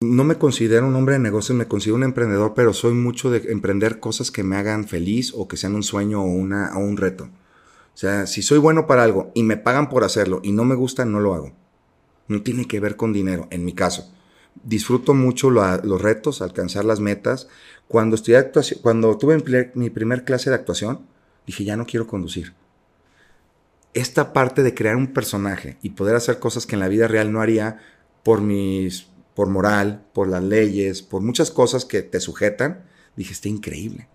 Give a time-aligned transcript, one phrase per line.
[0.00, 3.50] No me considero un hombre de negocios, me considero un emprendedor, pero soy mucho de
[3.50, 7.24] emprender cosas que me hagan feliz o que sean un sueño o, una, un reto.
[7.24, 10.76] O sea, si soy bueno para algo y me pagan por hacerlo y no me
[10.76, 11.52] gusta, no lo hago.
[12.28, 14.08] No tiene que ver con dinero, en mi caso.
[14.62, 17.48] Disfruto mucho los retos, alcanzar las metas.
[17.88, 21.08] Cuando, estudié cuando tuve mi primer clase de actuación,
[21.44, 22.54] dije, ya no quiero conducir.
[23.94, 27.32] Esta parte de crear un personaje y poder hacer cosas que en la vida real
[27.32, 27.78] no haría
[28.22, 29.07] por mis
[29.38, 32.82] por moral, por las leyes, por muchas cosas que te sujetan,
[33.14, 34.08] dije, está increíble.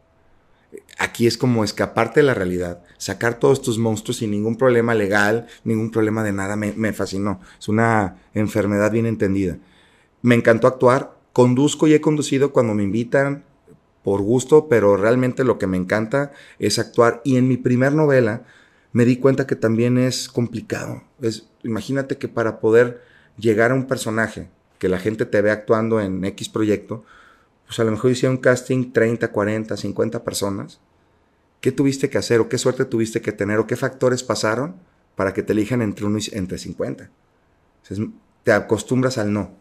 [0.98, 5.48] Aquí es como escaparte de la realidad, sacar todos tus monstruos sin ningún problema legal,
[5.64, 7.40] ningún problema de nada, me, me fascinó.
[7.58, 9.59] Es una enfermedad bien entendida.
[10.22, 13.45] Me encantó actuar, conduzco y he conducido cuando me invitan
[14.03, 17.22] por gusto, pero realmente lo que me encanta es actuar.
[17.23, 18.44] Y en mi primer novela
[18.92, 21.02] me di cuenta que también es complicado.
[21.22, 23.02] Es, imagínate que para poder
[23.38, 24.50] llegar a un personaje
[24.84, 27.05] que la gente te ve actuando en X proyecto,
[27.66, 30.81] pues a lo mejor hicieron casting 30, 40, 50 personas.
[31.62, 34.76] ¿Qué tuviste que hacer o qué suerte tuviste que tener o qué factores pasaron
[35.16, 37.09] para que te elijan entre uno y entre 50?
[38.44, 39.52] te acostumbras al no,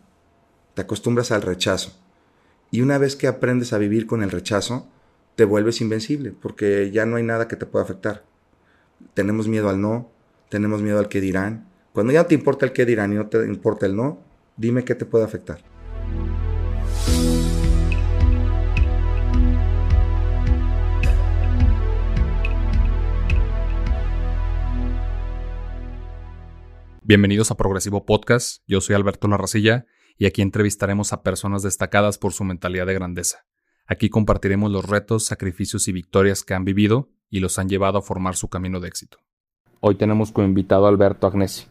[0.75, 1.97] te acostumbras al rechazo.
[2.73, 4.89] Y una vez que aprendes a vivir con el rechazo,
[5.37, 8.25] te vuelves invencible, porque ya no hay nada que te pueda afectar.
[9.15, 10.11] Tenemos miedo al no,
[10.49, 11.69] tenemos miedo al que dirán.
[11.93, 14.32] Cuando ya no te importa el que dirán y no te importa el no,
[14.63, 15.59] Dime qué te puede afectar.
[27.03, 29.85] Bienvenidos a Progresivo Podcast, yo soy Alberto Larracilla
[30.17, 33.45] y aquí entrevistaremos a personas destacadas por su mentalidad de grandeza.
[33.89, 38.03] Aquí compartiremos los retos, sacrificios y victorias que han vivido y los han llevado a
[38.03, 39.19] formar su camino de éxito.
[39.81, 41.67] Hoy tenemos como invitado a Alberto Agnesi,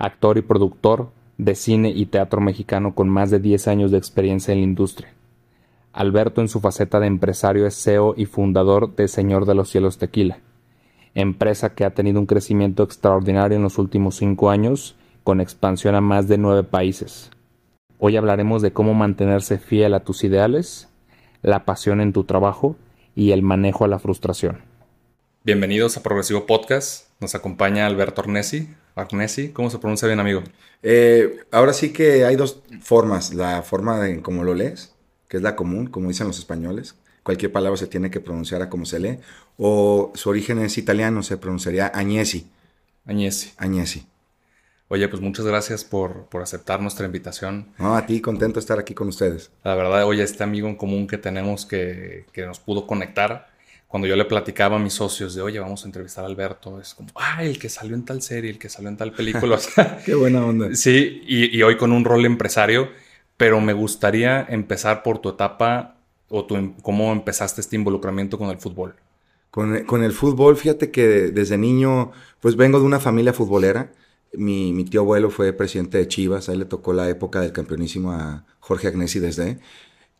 [0.00, 4.52] actor y productor, de cine y teatro mexicano con más de 10 años de experiencia
[4.52, 5.12] en la industria.
[5.92, 9.98] Alberto en su faceta de empresario es CEO y fundador de Señor de los Cielos
[9.98, 10.38] Tequila,
[11.14, 16.00] empresa que ha tenido un crecimiento extraordinario en los últimos cinco años, con expansión a
[16.00, 17.30] más de nueve países.
[17.98, 20.88] Hoy hablaremos de cómo mantenerse fiel a tus ideales,
[21.42, 22.76] la pasión en tu trabajo
[23.14, 24.58] y el manejo a la frustración.
[25.44, 27.08] Bienvenidos a Progresivo Podcast.
[27.20, 28.20] Nos acompaña Alberto
[28.96, 30.42] Arnesi, Agnesi, ¿cómo se pronuncia bien, amigo?
[30.82, 33.34] Eh, ahora sí que hay dos formas.
[33.34, 34.94] La forma de cómo lo lees,
[35.28, 36.94] que es la común, como dicen los españoles.
[37.22, 39.18] Cualquier palabra se tiene que pronunciar a como se lee.
[39.58, 42.50] O su origen es italiano, se pronunciaría Agnesi.
[43.04, 43.52] Agnesi.
[43.58, 44.06] Agnesi.
[44.88, 47.72] Oye, pues muchas gracias por, por, aceptar nuestra invitación.
[47.76, 49.50] No, a ti, contento de estar aquí con ustedes.
[49.62, 53.48] La verdad, oye, este amigo en común que tenemos que, que nos pudo conectar,
[53.96, 56.92] cuando yo le platicaba a mis socios de, oye, vamos a entrevistar a Alberto, es
[56.92, 59.58] como, ah, el que salió en tal serie, el que salió en tal película.
[60.04, 60.74] Qué buena onda.
[60.74, 62.90] Sí, y, hoy con un rol empresario,
[63.38, 65.96] pero me gustaría empezar por tu etapa
[66.28, 68.96] o tu, cómo empezaste este involucramiento con el fútbol.
[69.50, 73.94] Con, con, el fútbol, fíjate que desde niño, pues vengo de una familia futbolera.
[74.34, 77.52] Mi, mi, tío abuelo fue presidente de Chivas, a él le tocó la época del
[77.52, 79.58] campeonísimo a Jorge Agnesi desde.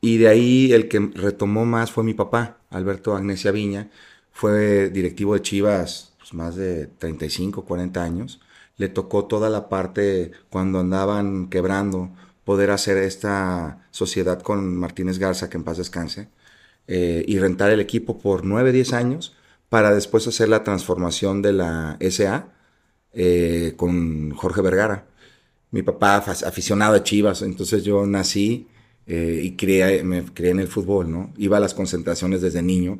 [0.06, 3.90] Y de ahí el que retomó más fue mi papá, Alberto Agnesia Viña.
[4.30, 8.40] Fue directivo de Chivas pues, más de 35, 40 años.
[8.76, 12.12] Le tocó toda la parte cuando andaban quebrando,
[12.44, 16.28] poder hacer esta sociedad con Martínez Garza, que en paz descanse,
[16.86, 19.34] eh, y rentar el equipo por 9, 10 años
[19.68, 22.52] para después hacer la transformación de la SA
[23.12, 25.08] eh, con Jorge Vergara.
[25.72, 28.68] Mi papá aficionado a Chivas, entonces yo nací
[29.06, 31.32] eh, y creé, me creé en el fútbol, ¿no?
[31.36, 32.98] Iba a las concentraciones desde niño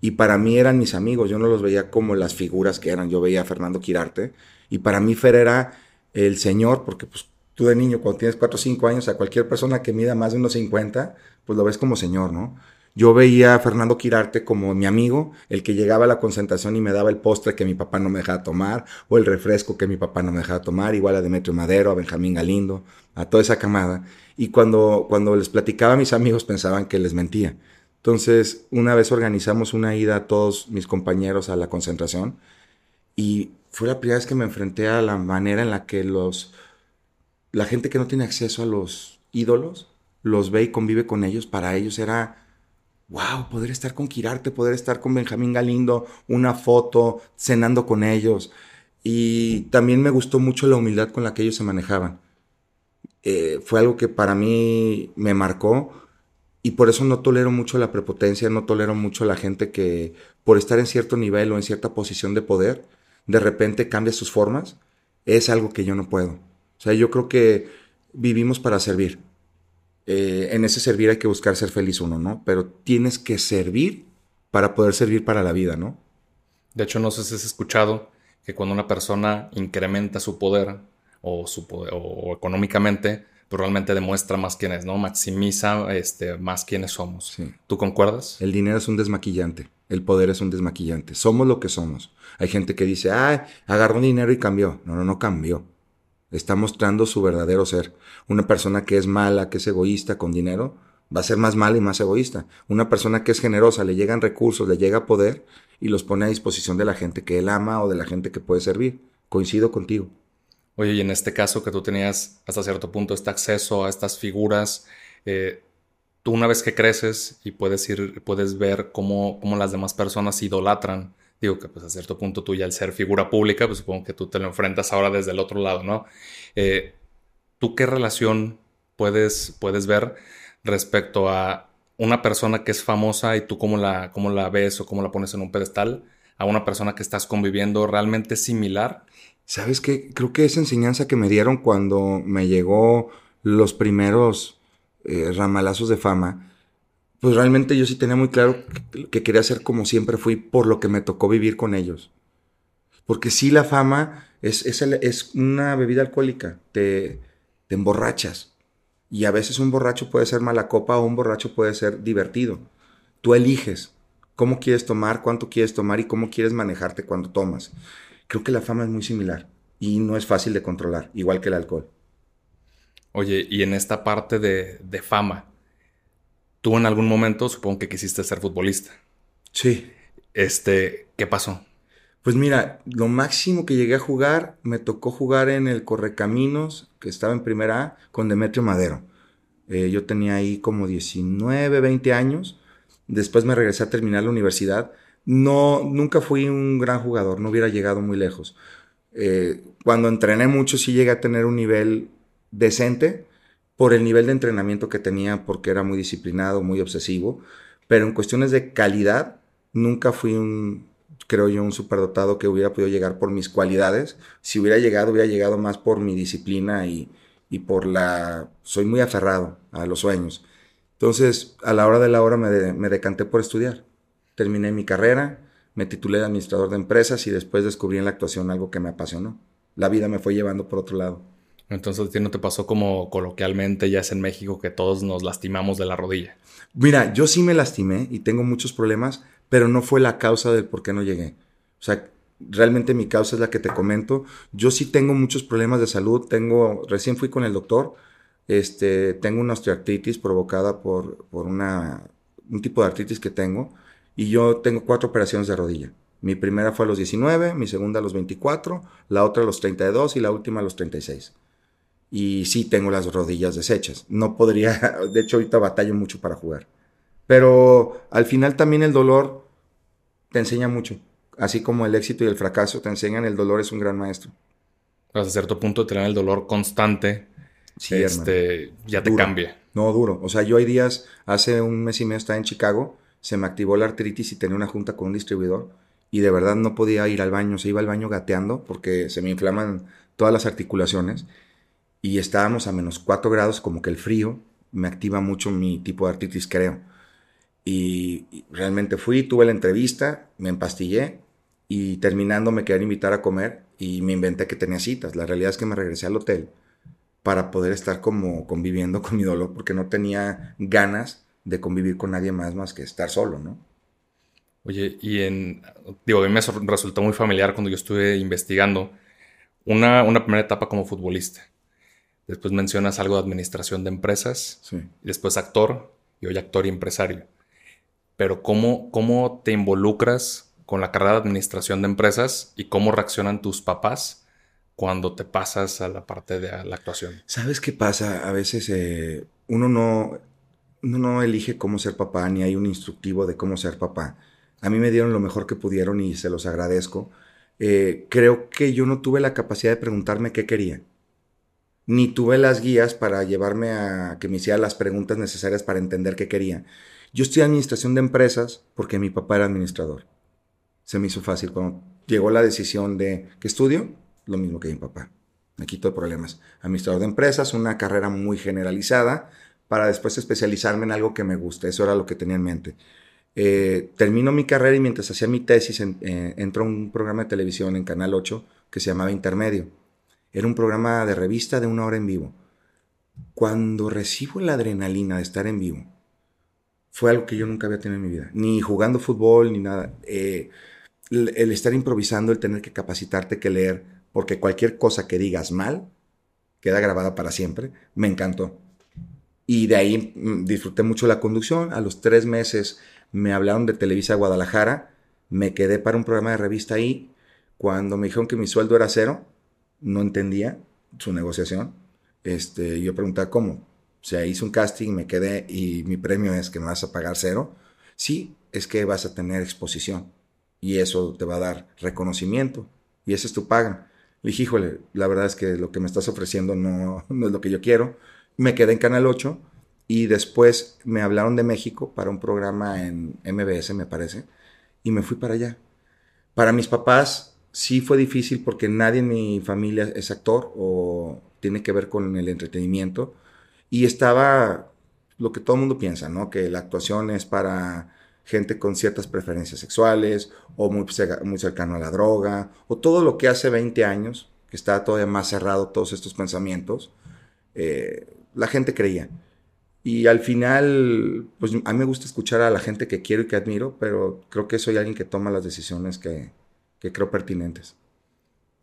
[0.00, 3.08] y para mí eran mis amigos, yo no los veía como las figuras que eran,
[3.10, 4.32] yo veía a Fernando Quirarte
[4.68, 5.72] y para mí Fer era
[6.12, 9.48] el señor, porque pues tú de niño cuando tienes 4 o 5 años, a cualquier
[9.48, 11.14] persona que mida más de unos 50,
[11.44, 12.56] pues lo ves como señor, ¿no?
[12.96, 16.80] Yo veía a Fernando Quirarte como mi amigo, el que llegaba a la concentración y
[16.80, 19.86] me daba el postre que mi papá no me dejaba tomar, o el refresco que
[19.86, 22.84] mi papá no me dejaba tomar, igual a Demetrio Madero, a Benjamín Galindo,
[23.14, 24.04] a toda esa camada.
[24.36, 27.56] Y cuando, cuando les platicaba a mis amigos pensaban que les mentía.
[27.98, 32.36] Entonces, una vez organizamos una ida a todos mis compañeros a la concentración
[33.16, 36.54] y fue la primera vez que me enfrenté a la manera en la que los,
[37.52, 39.88] la gente que no tiene acceso a los ídolos
[40.22, 41.46] los ve y convive con ellos.
[41.46, 42.45] Para ellos era,
[43.08, 48.50] wow, poder estar con Quirarte, poder estar con Benjamín Galindo, una foto, cenando con ellos.
[49.02, 52.20] Y también me gustó mucho la humildad con la que ellos se manejaban.
[53.22, 55.92] Eh, fue algo que para mí me marcó
[56.62, 60.14] y por eso no tolero mucho la prepotencia, no tolero mucho la gente que
[60.44, 62.84] por estar en cierto nivel o en cierta posición de poder,
[63.26, 64.76] de repente cambia sus formas.
[65.24, 66.30] Es algo que yo no puedo.
[66.30, 67.68] O sea, yo creo que
[68.12, 69.18] vivimos para servir.
[70.06, 72.42] Eh, en ese servir hay que buscar ser feliz uno, ¿no?
[72.44, 74.06] Pero tienes que servir
[74.50, 75.98] para poder servir para la vida, ¿no?
[76.74, 78.10] De hecho, no sé si has escuchado
[78.44, 80.76] que cuando una persona incrementa su poder
[81.20, 84.96] o, su o económicamente, pues realmente demuestra más quién es, ¿no?
[84.98, 87.36] Maximiza este, más quiénes somos.
[87.66, 88.40] ¿Tú concuerdas?
[88.40, 91.14] El dinero es un desmaquillante, el poder es un desmaquillante.
[91.14, 92.12] Somos lo que somos.
[92.38, 94.80] Hay gente que dice, ah, agarró dinero y cambió.
[94.84, 95.64] No, no, no cambió.
[96.30, 97.94] Está mostrando su verdadero ser.
[98.28, 100.76] Una persona que es mala, que es egoísta con dinero,
[101.14, 102.46] va a ser más mala y más egoísta.
[102.68, 105.46] Una persona que es generosa, le llegan recursos, le llega poder
[105.80, 108.30] y los pone a disposición de la gente que él ama o de la gente
[108.30, 109.00] que puede servir.
[109.28, 110.08] Coincido contigo.
[110.76, 114.18] Oye, y en este caso que tú tenías hasta cierto punto este acceso a estas
[114.18, 114.86] figuras,
[115.24, 115.62] eh,
[116.22, 120.42] tú una vez que creces y puedes ir, puedes ver cómo, cómo las demás personas
[120.42, 124.04] idolatran, digo que pues a cierto punto tú ya al ser figura pública, pues supongo
[124.04, 126.06] que tú te lo enfrentas ahora desde el otro lado, ¿no?
[126.54, 126.94] Eh,
[127.58, 128.58] ¿Tú qué relación
[128.96, 130.16] puedes, puedes ver
[130.64, 134.86] respecto a una persona que es famosa y tú cómo la, cómo la ves o
[134.86, 136.04] cómo la pones en un pedestal
[136.38, 139.04] a una persona que estás conviviendo realmente similar
[139.46, 140.10] ¿Sabes qué?
[140.12, 143.10] Creo que esa enseñanza que me dieron cuando me llegó
[143.44, 144.58] los primeros
[145.04, 146.52] eh, ramalazos de fama,
[147.26, 148.54] pues realmente yo sí tenía muy claro
[149.10, 152.12] que, quería ser como siempre fui por lo que me tocó vivir con ellos.
[153.04, 157.18] Porque sí la fama es, es, es una bebida alcohólica, te,
[157.66, 158.54] te emborrachas.
[159.10, 162.60] Y a veces un borracho puede ser mala copa o un borracho puede ser divertido.
[163.22, 163.90] Tú eliges
[164.36, 167.72] cómo quieres tomar, cuánto quieres tomar y cómo quieres manejarte cuando tomas.
[168.28, 169.48] Creo que la fama es muy similar
[169.80, 171.88] y no es fácil de controlar, igual que el alcohol.
[173.10, 175.46] Oye, y en esta parte de, fama,
[176.66, 178.90] tú en algún momento supongo que quisiste ser futbolista.
[179.52, 179.92] Sí.
[180.34, 181.64] Este, ¿qué pasó?
[182.22, 187.08] Pues mira, lo máximo que llegué a jugar, me tocó jugar en el Correcaminos, que
[187.08, 189.02] estaba en primera A, con Demetrio Madero.
[189.68, 192.58] Eh, yo tenía ahí como 19, 20 años.
[193.06, 194.90] Después me regresé a terminar la universidad
[195.26, 198.56] no, nunca fui un gran jugador, no hubiera llegado muy lejos.
[199.12, 202.08] Eh, cuando entrené mucho sí llegué a tener un nivel
[202.52, 203.25] decente
[203.76, 207.40] por el nivel de entrenamiento que tenía, porque era muy disciplinado, muy obsesivo,
[207.88, 209.40] pero en cuestiones de calidad
[209.72, 210.86] nunca fui un,
[211.26, 214.16] creo yo, un superdotado que hubiera podido llegar por mis cualidades.
[214.40, 217.08] Si hubiera llegado, hubiera llegado más por mi disciplina y,
[217.50, 218.50] y por la...
[218.62, 220.44] Soy muy aferrado a los sueños.
[220.94, 223.84] Entonces, a la hora de la hora me, me decanté por estudiar
[224.36, 225.40] terminé mi carrera,
[225.74, 228.90] me titulé de administrador de empresas y después descubrí en la actuación algo que me
[228.90, 229.40] apasionó.
[229.74, 231.22] La vida me fue llevando por otro lado.
[231.68, 235.22] Entonces, ¿a ti no te pasó como coloquialmente ya es en México que todos nos
[235.22, 236.36] lastimamos de la rodilla?
[236.74, 240.66] Mira, yo sí me lastimé y tengo muchos problemas, pero no fue la causa del
[240.66, 241.34] por qué no llegué.
[241.80, 242.08] O sea,
[242.40, 244.24] realmente mi causa es la que te comento.
[244.52, 246.26] Yo sí tengo muchos problemas de salud.
[246.28, 247.94] Tengo, recién fui con el doctor.
[248.48, 252.04] Este, tengo una osteoartritis provocada por, por una,
[252.50, 253.74] un tipo de artritis que tengo
[254.14, 255.92] y yo tengo cuatro operaciones de rodilla.
[256.20, 259.60] Mi primera fue a los 19, mi segunda a los 24, la otra a los
[259.60, 261.34] 32 y la última a los 36.
[262.10, 264.06] Y sí tengo las rodillas deshechas.
[264.08, 266.66] No podría, de hecho ahorita batallo mucho para jugar.
[267.26, 269.46] Pero al final también el dolor
[270.30, 270.98] te enseña mucho.
[271.38, 274.30] Así como el éxito y el fracaso te enseñan, el dolor es un gran maestro.
[275.12, 277.26] Hasta cierto punto tener el dolor constante
[277.90, 279.60] este, ya te cambia.
[279.74, 280.18] No, duro.
[280.22, 282.96] O sea, yo hay días, hace un mes y medio estaba en Chicago
[283.26, 285.68] se me activó la artritis y tenía una junta con un distribuidor
[286.12, 289.20] y de verdad no podía ir al baño, se iba al baño gateando porque se
[289.20, 291.26] me inflaman todas las articulaciones
[292.06, 294.38] y estábamos a menos 4 grados, como que el frío
[294.70, 296.78] me activa mucho mi tipo de artritis, creo.
[297.64, 301.18] Y, realmente fui, tuve la entrevista, me empastillé
[301.66, 305.16] y terminando me querían invitar a comer y me inventé que tenía citas.
[305.16, 306.48] La realidad es que me regresé al hotel
[307.24, 312.12] para poder estar como conviviendo con mi dolor porque no tenía ganas de convivir con
[312.12, 313.58] nadie más más que estar solo, ¿no?
[314.64, 315.62] Oye, y en,
[316.06, 318.92] digo, a mí me resultó muy familiar cuando yo estuve investigando
[319.64, 321.42] una, una primera etapa como futbolista.
[322.26, 324.76] Después mencionas algo de administración de empresas, sí.
[324.76, 327.26] y después actor, y hoy actor y empresario.
[328.16, 333.42] Pero ¿cómo, ¿cómo te involucras con la carrera de administración de empresas y cómo reaccionan
[333.42, 334.26] tus papás
[334.74, 337.22] cuando te pasas a la parte de la actuación?
[337.26, 338.28] ¿Sabes qué pasa?
[338.28, 340.18] A veces eh, uno no
[340.82, 344.16] uno no elige cómo ser papá, ni hay un instructivo de cómo ser papá.
[344.60, 347.10] A mí me dieron lo mejor que pudieron y se los agradezco.
[347.58, 350.80] Eh, creo que yo no tuve la capacidad de preguntarme qué quería.
[351.86, 356.16] Ni tuve las guías para llevarme a que me hiciera las preguntas necesarias para entender
[356.16, 356.64] qué quería.
[357.12, 360.06] Yo estudié administración de empresas porque mi papá era administrador.
[360.84, 361.52] Se me hizo fácil.
[361.52, 363.94] Cuando llegó la decisión de qué estudio,
[364.26, 365.10] lo mismo que mi papá.
[365.56, 366.40] Me quito de problemas.
[366.60, 369.30] Administrador de empresas, una carrera muy generalizada,
[369.68, 371.68] para después especializarme en algo que me guste.
[371.68, 372.76] Eso era lo que tenía en mente.
[373.34, 377.76] Eh, termino mi carrera y mientras hacía mi tesis eh, entró un programa de televisión
[377.76, 379.66] en Canal 8 que se llamaba Intermedio.
[380.32, 382.34] Era un programa de revista de una hora en vivo.
[383.34, 385.84] Cuando recibo la adrenalina de estar en vivo,
[386.90, 388.30] fue algo que yo nunca había tenido en mi vida.
[388.32, 389.94] Ni jugando fútbol, ni nada.
[390.02, 390.50] Eh,
[391.10, 395.52] el, el, estar improvisando, el tener que capacitarte, que leer, porque cualquier cosa que digas
[395.52, 395.88] mal
[396.60, 398.58] queda grabada para siempre, me encantó.
[399.46, 401.72] Y de ahí mm, disfruté mucho la conducción.
[401.72, 402.80] A los tres meses
[403.12, 404.90] me hablaron de Televisa Guadalajara,
[405.30, 407.12] me quedé para un programa de revista ahí.
[407.58, 409.24] Cuando me dijeron que mi sueldo era cero,
[409.80, 410.58] no entendía
[410.98, 411.74] su negociación.
[412.24, 413.52] Este, yo preguntaba cómo.
[413.52, 416.92] O sea, hice un casting, me quedé y mi premio es que me vas a
[416.92, 417.54] pagar cero.
[417.96, 420.12] Sí, es que vas a tener exposición
[420.60, 422.68] y eso te va a dar reconocimiento
[423.04, 423.90] y esa es tu paga.
[424.22, 427.32] Le dije, híjole, la verdad es que lo que me estás ofreciendo no, no es
[427.32, 427.96] lo que yo quiero.
[428.36, 429.38] Me quedé en Canal 8
[429.88, 434.24] y después me hablaron de México para un programa en MBS, me parece,
[434.82, 435.58] y me fui para allá.
[436.34, 441.62] Para mis papás sí fue difícil porque nadie en mi familia es actor o tiene
[441.62, 443.14] que ver con el entretenimiento.
[443.70, 444.70] Y estaba
[445.16, 446.28] lo que todo el mundo piensa, ¿no?
[446.28, 447.94] Que la actuación es para
[448.24, 450.86] gente con ciertas preferencias sexuales o muy,
[451.38, 455.28] cercano a la droga o todo lo que hace 20 años, que está todavía más
[455.28, 456.92] cerrado todos estos pensamientos,
[457.54, 459.08] eh, la gente creía.
[459.82, 463.28] Y al final, pues a mí me gusta escuchar a la gente que quiero y
[463.28, 466.32] que admiro, pero creo que soy alguien que toma las decisiones que,
[466.78, 467.76] que creo pertinentes.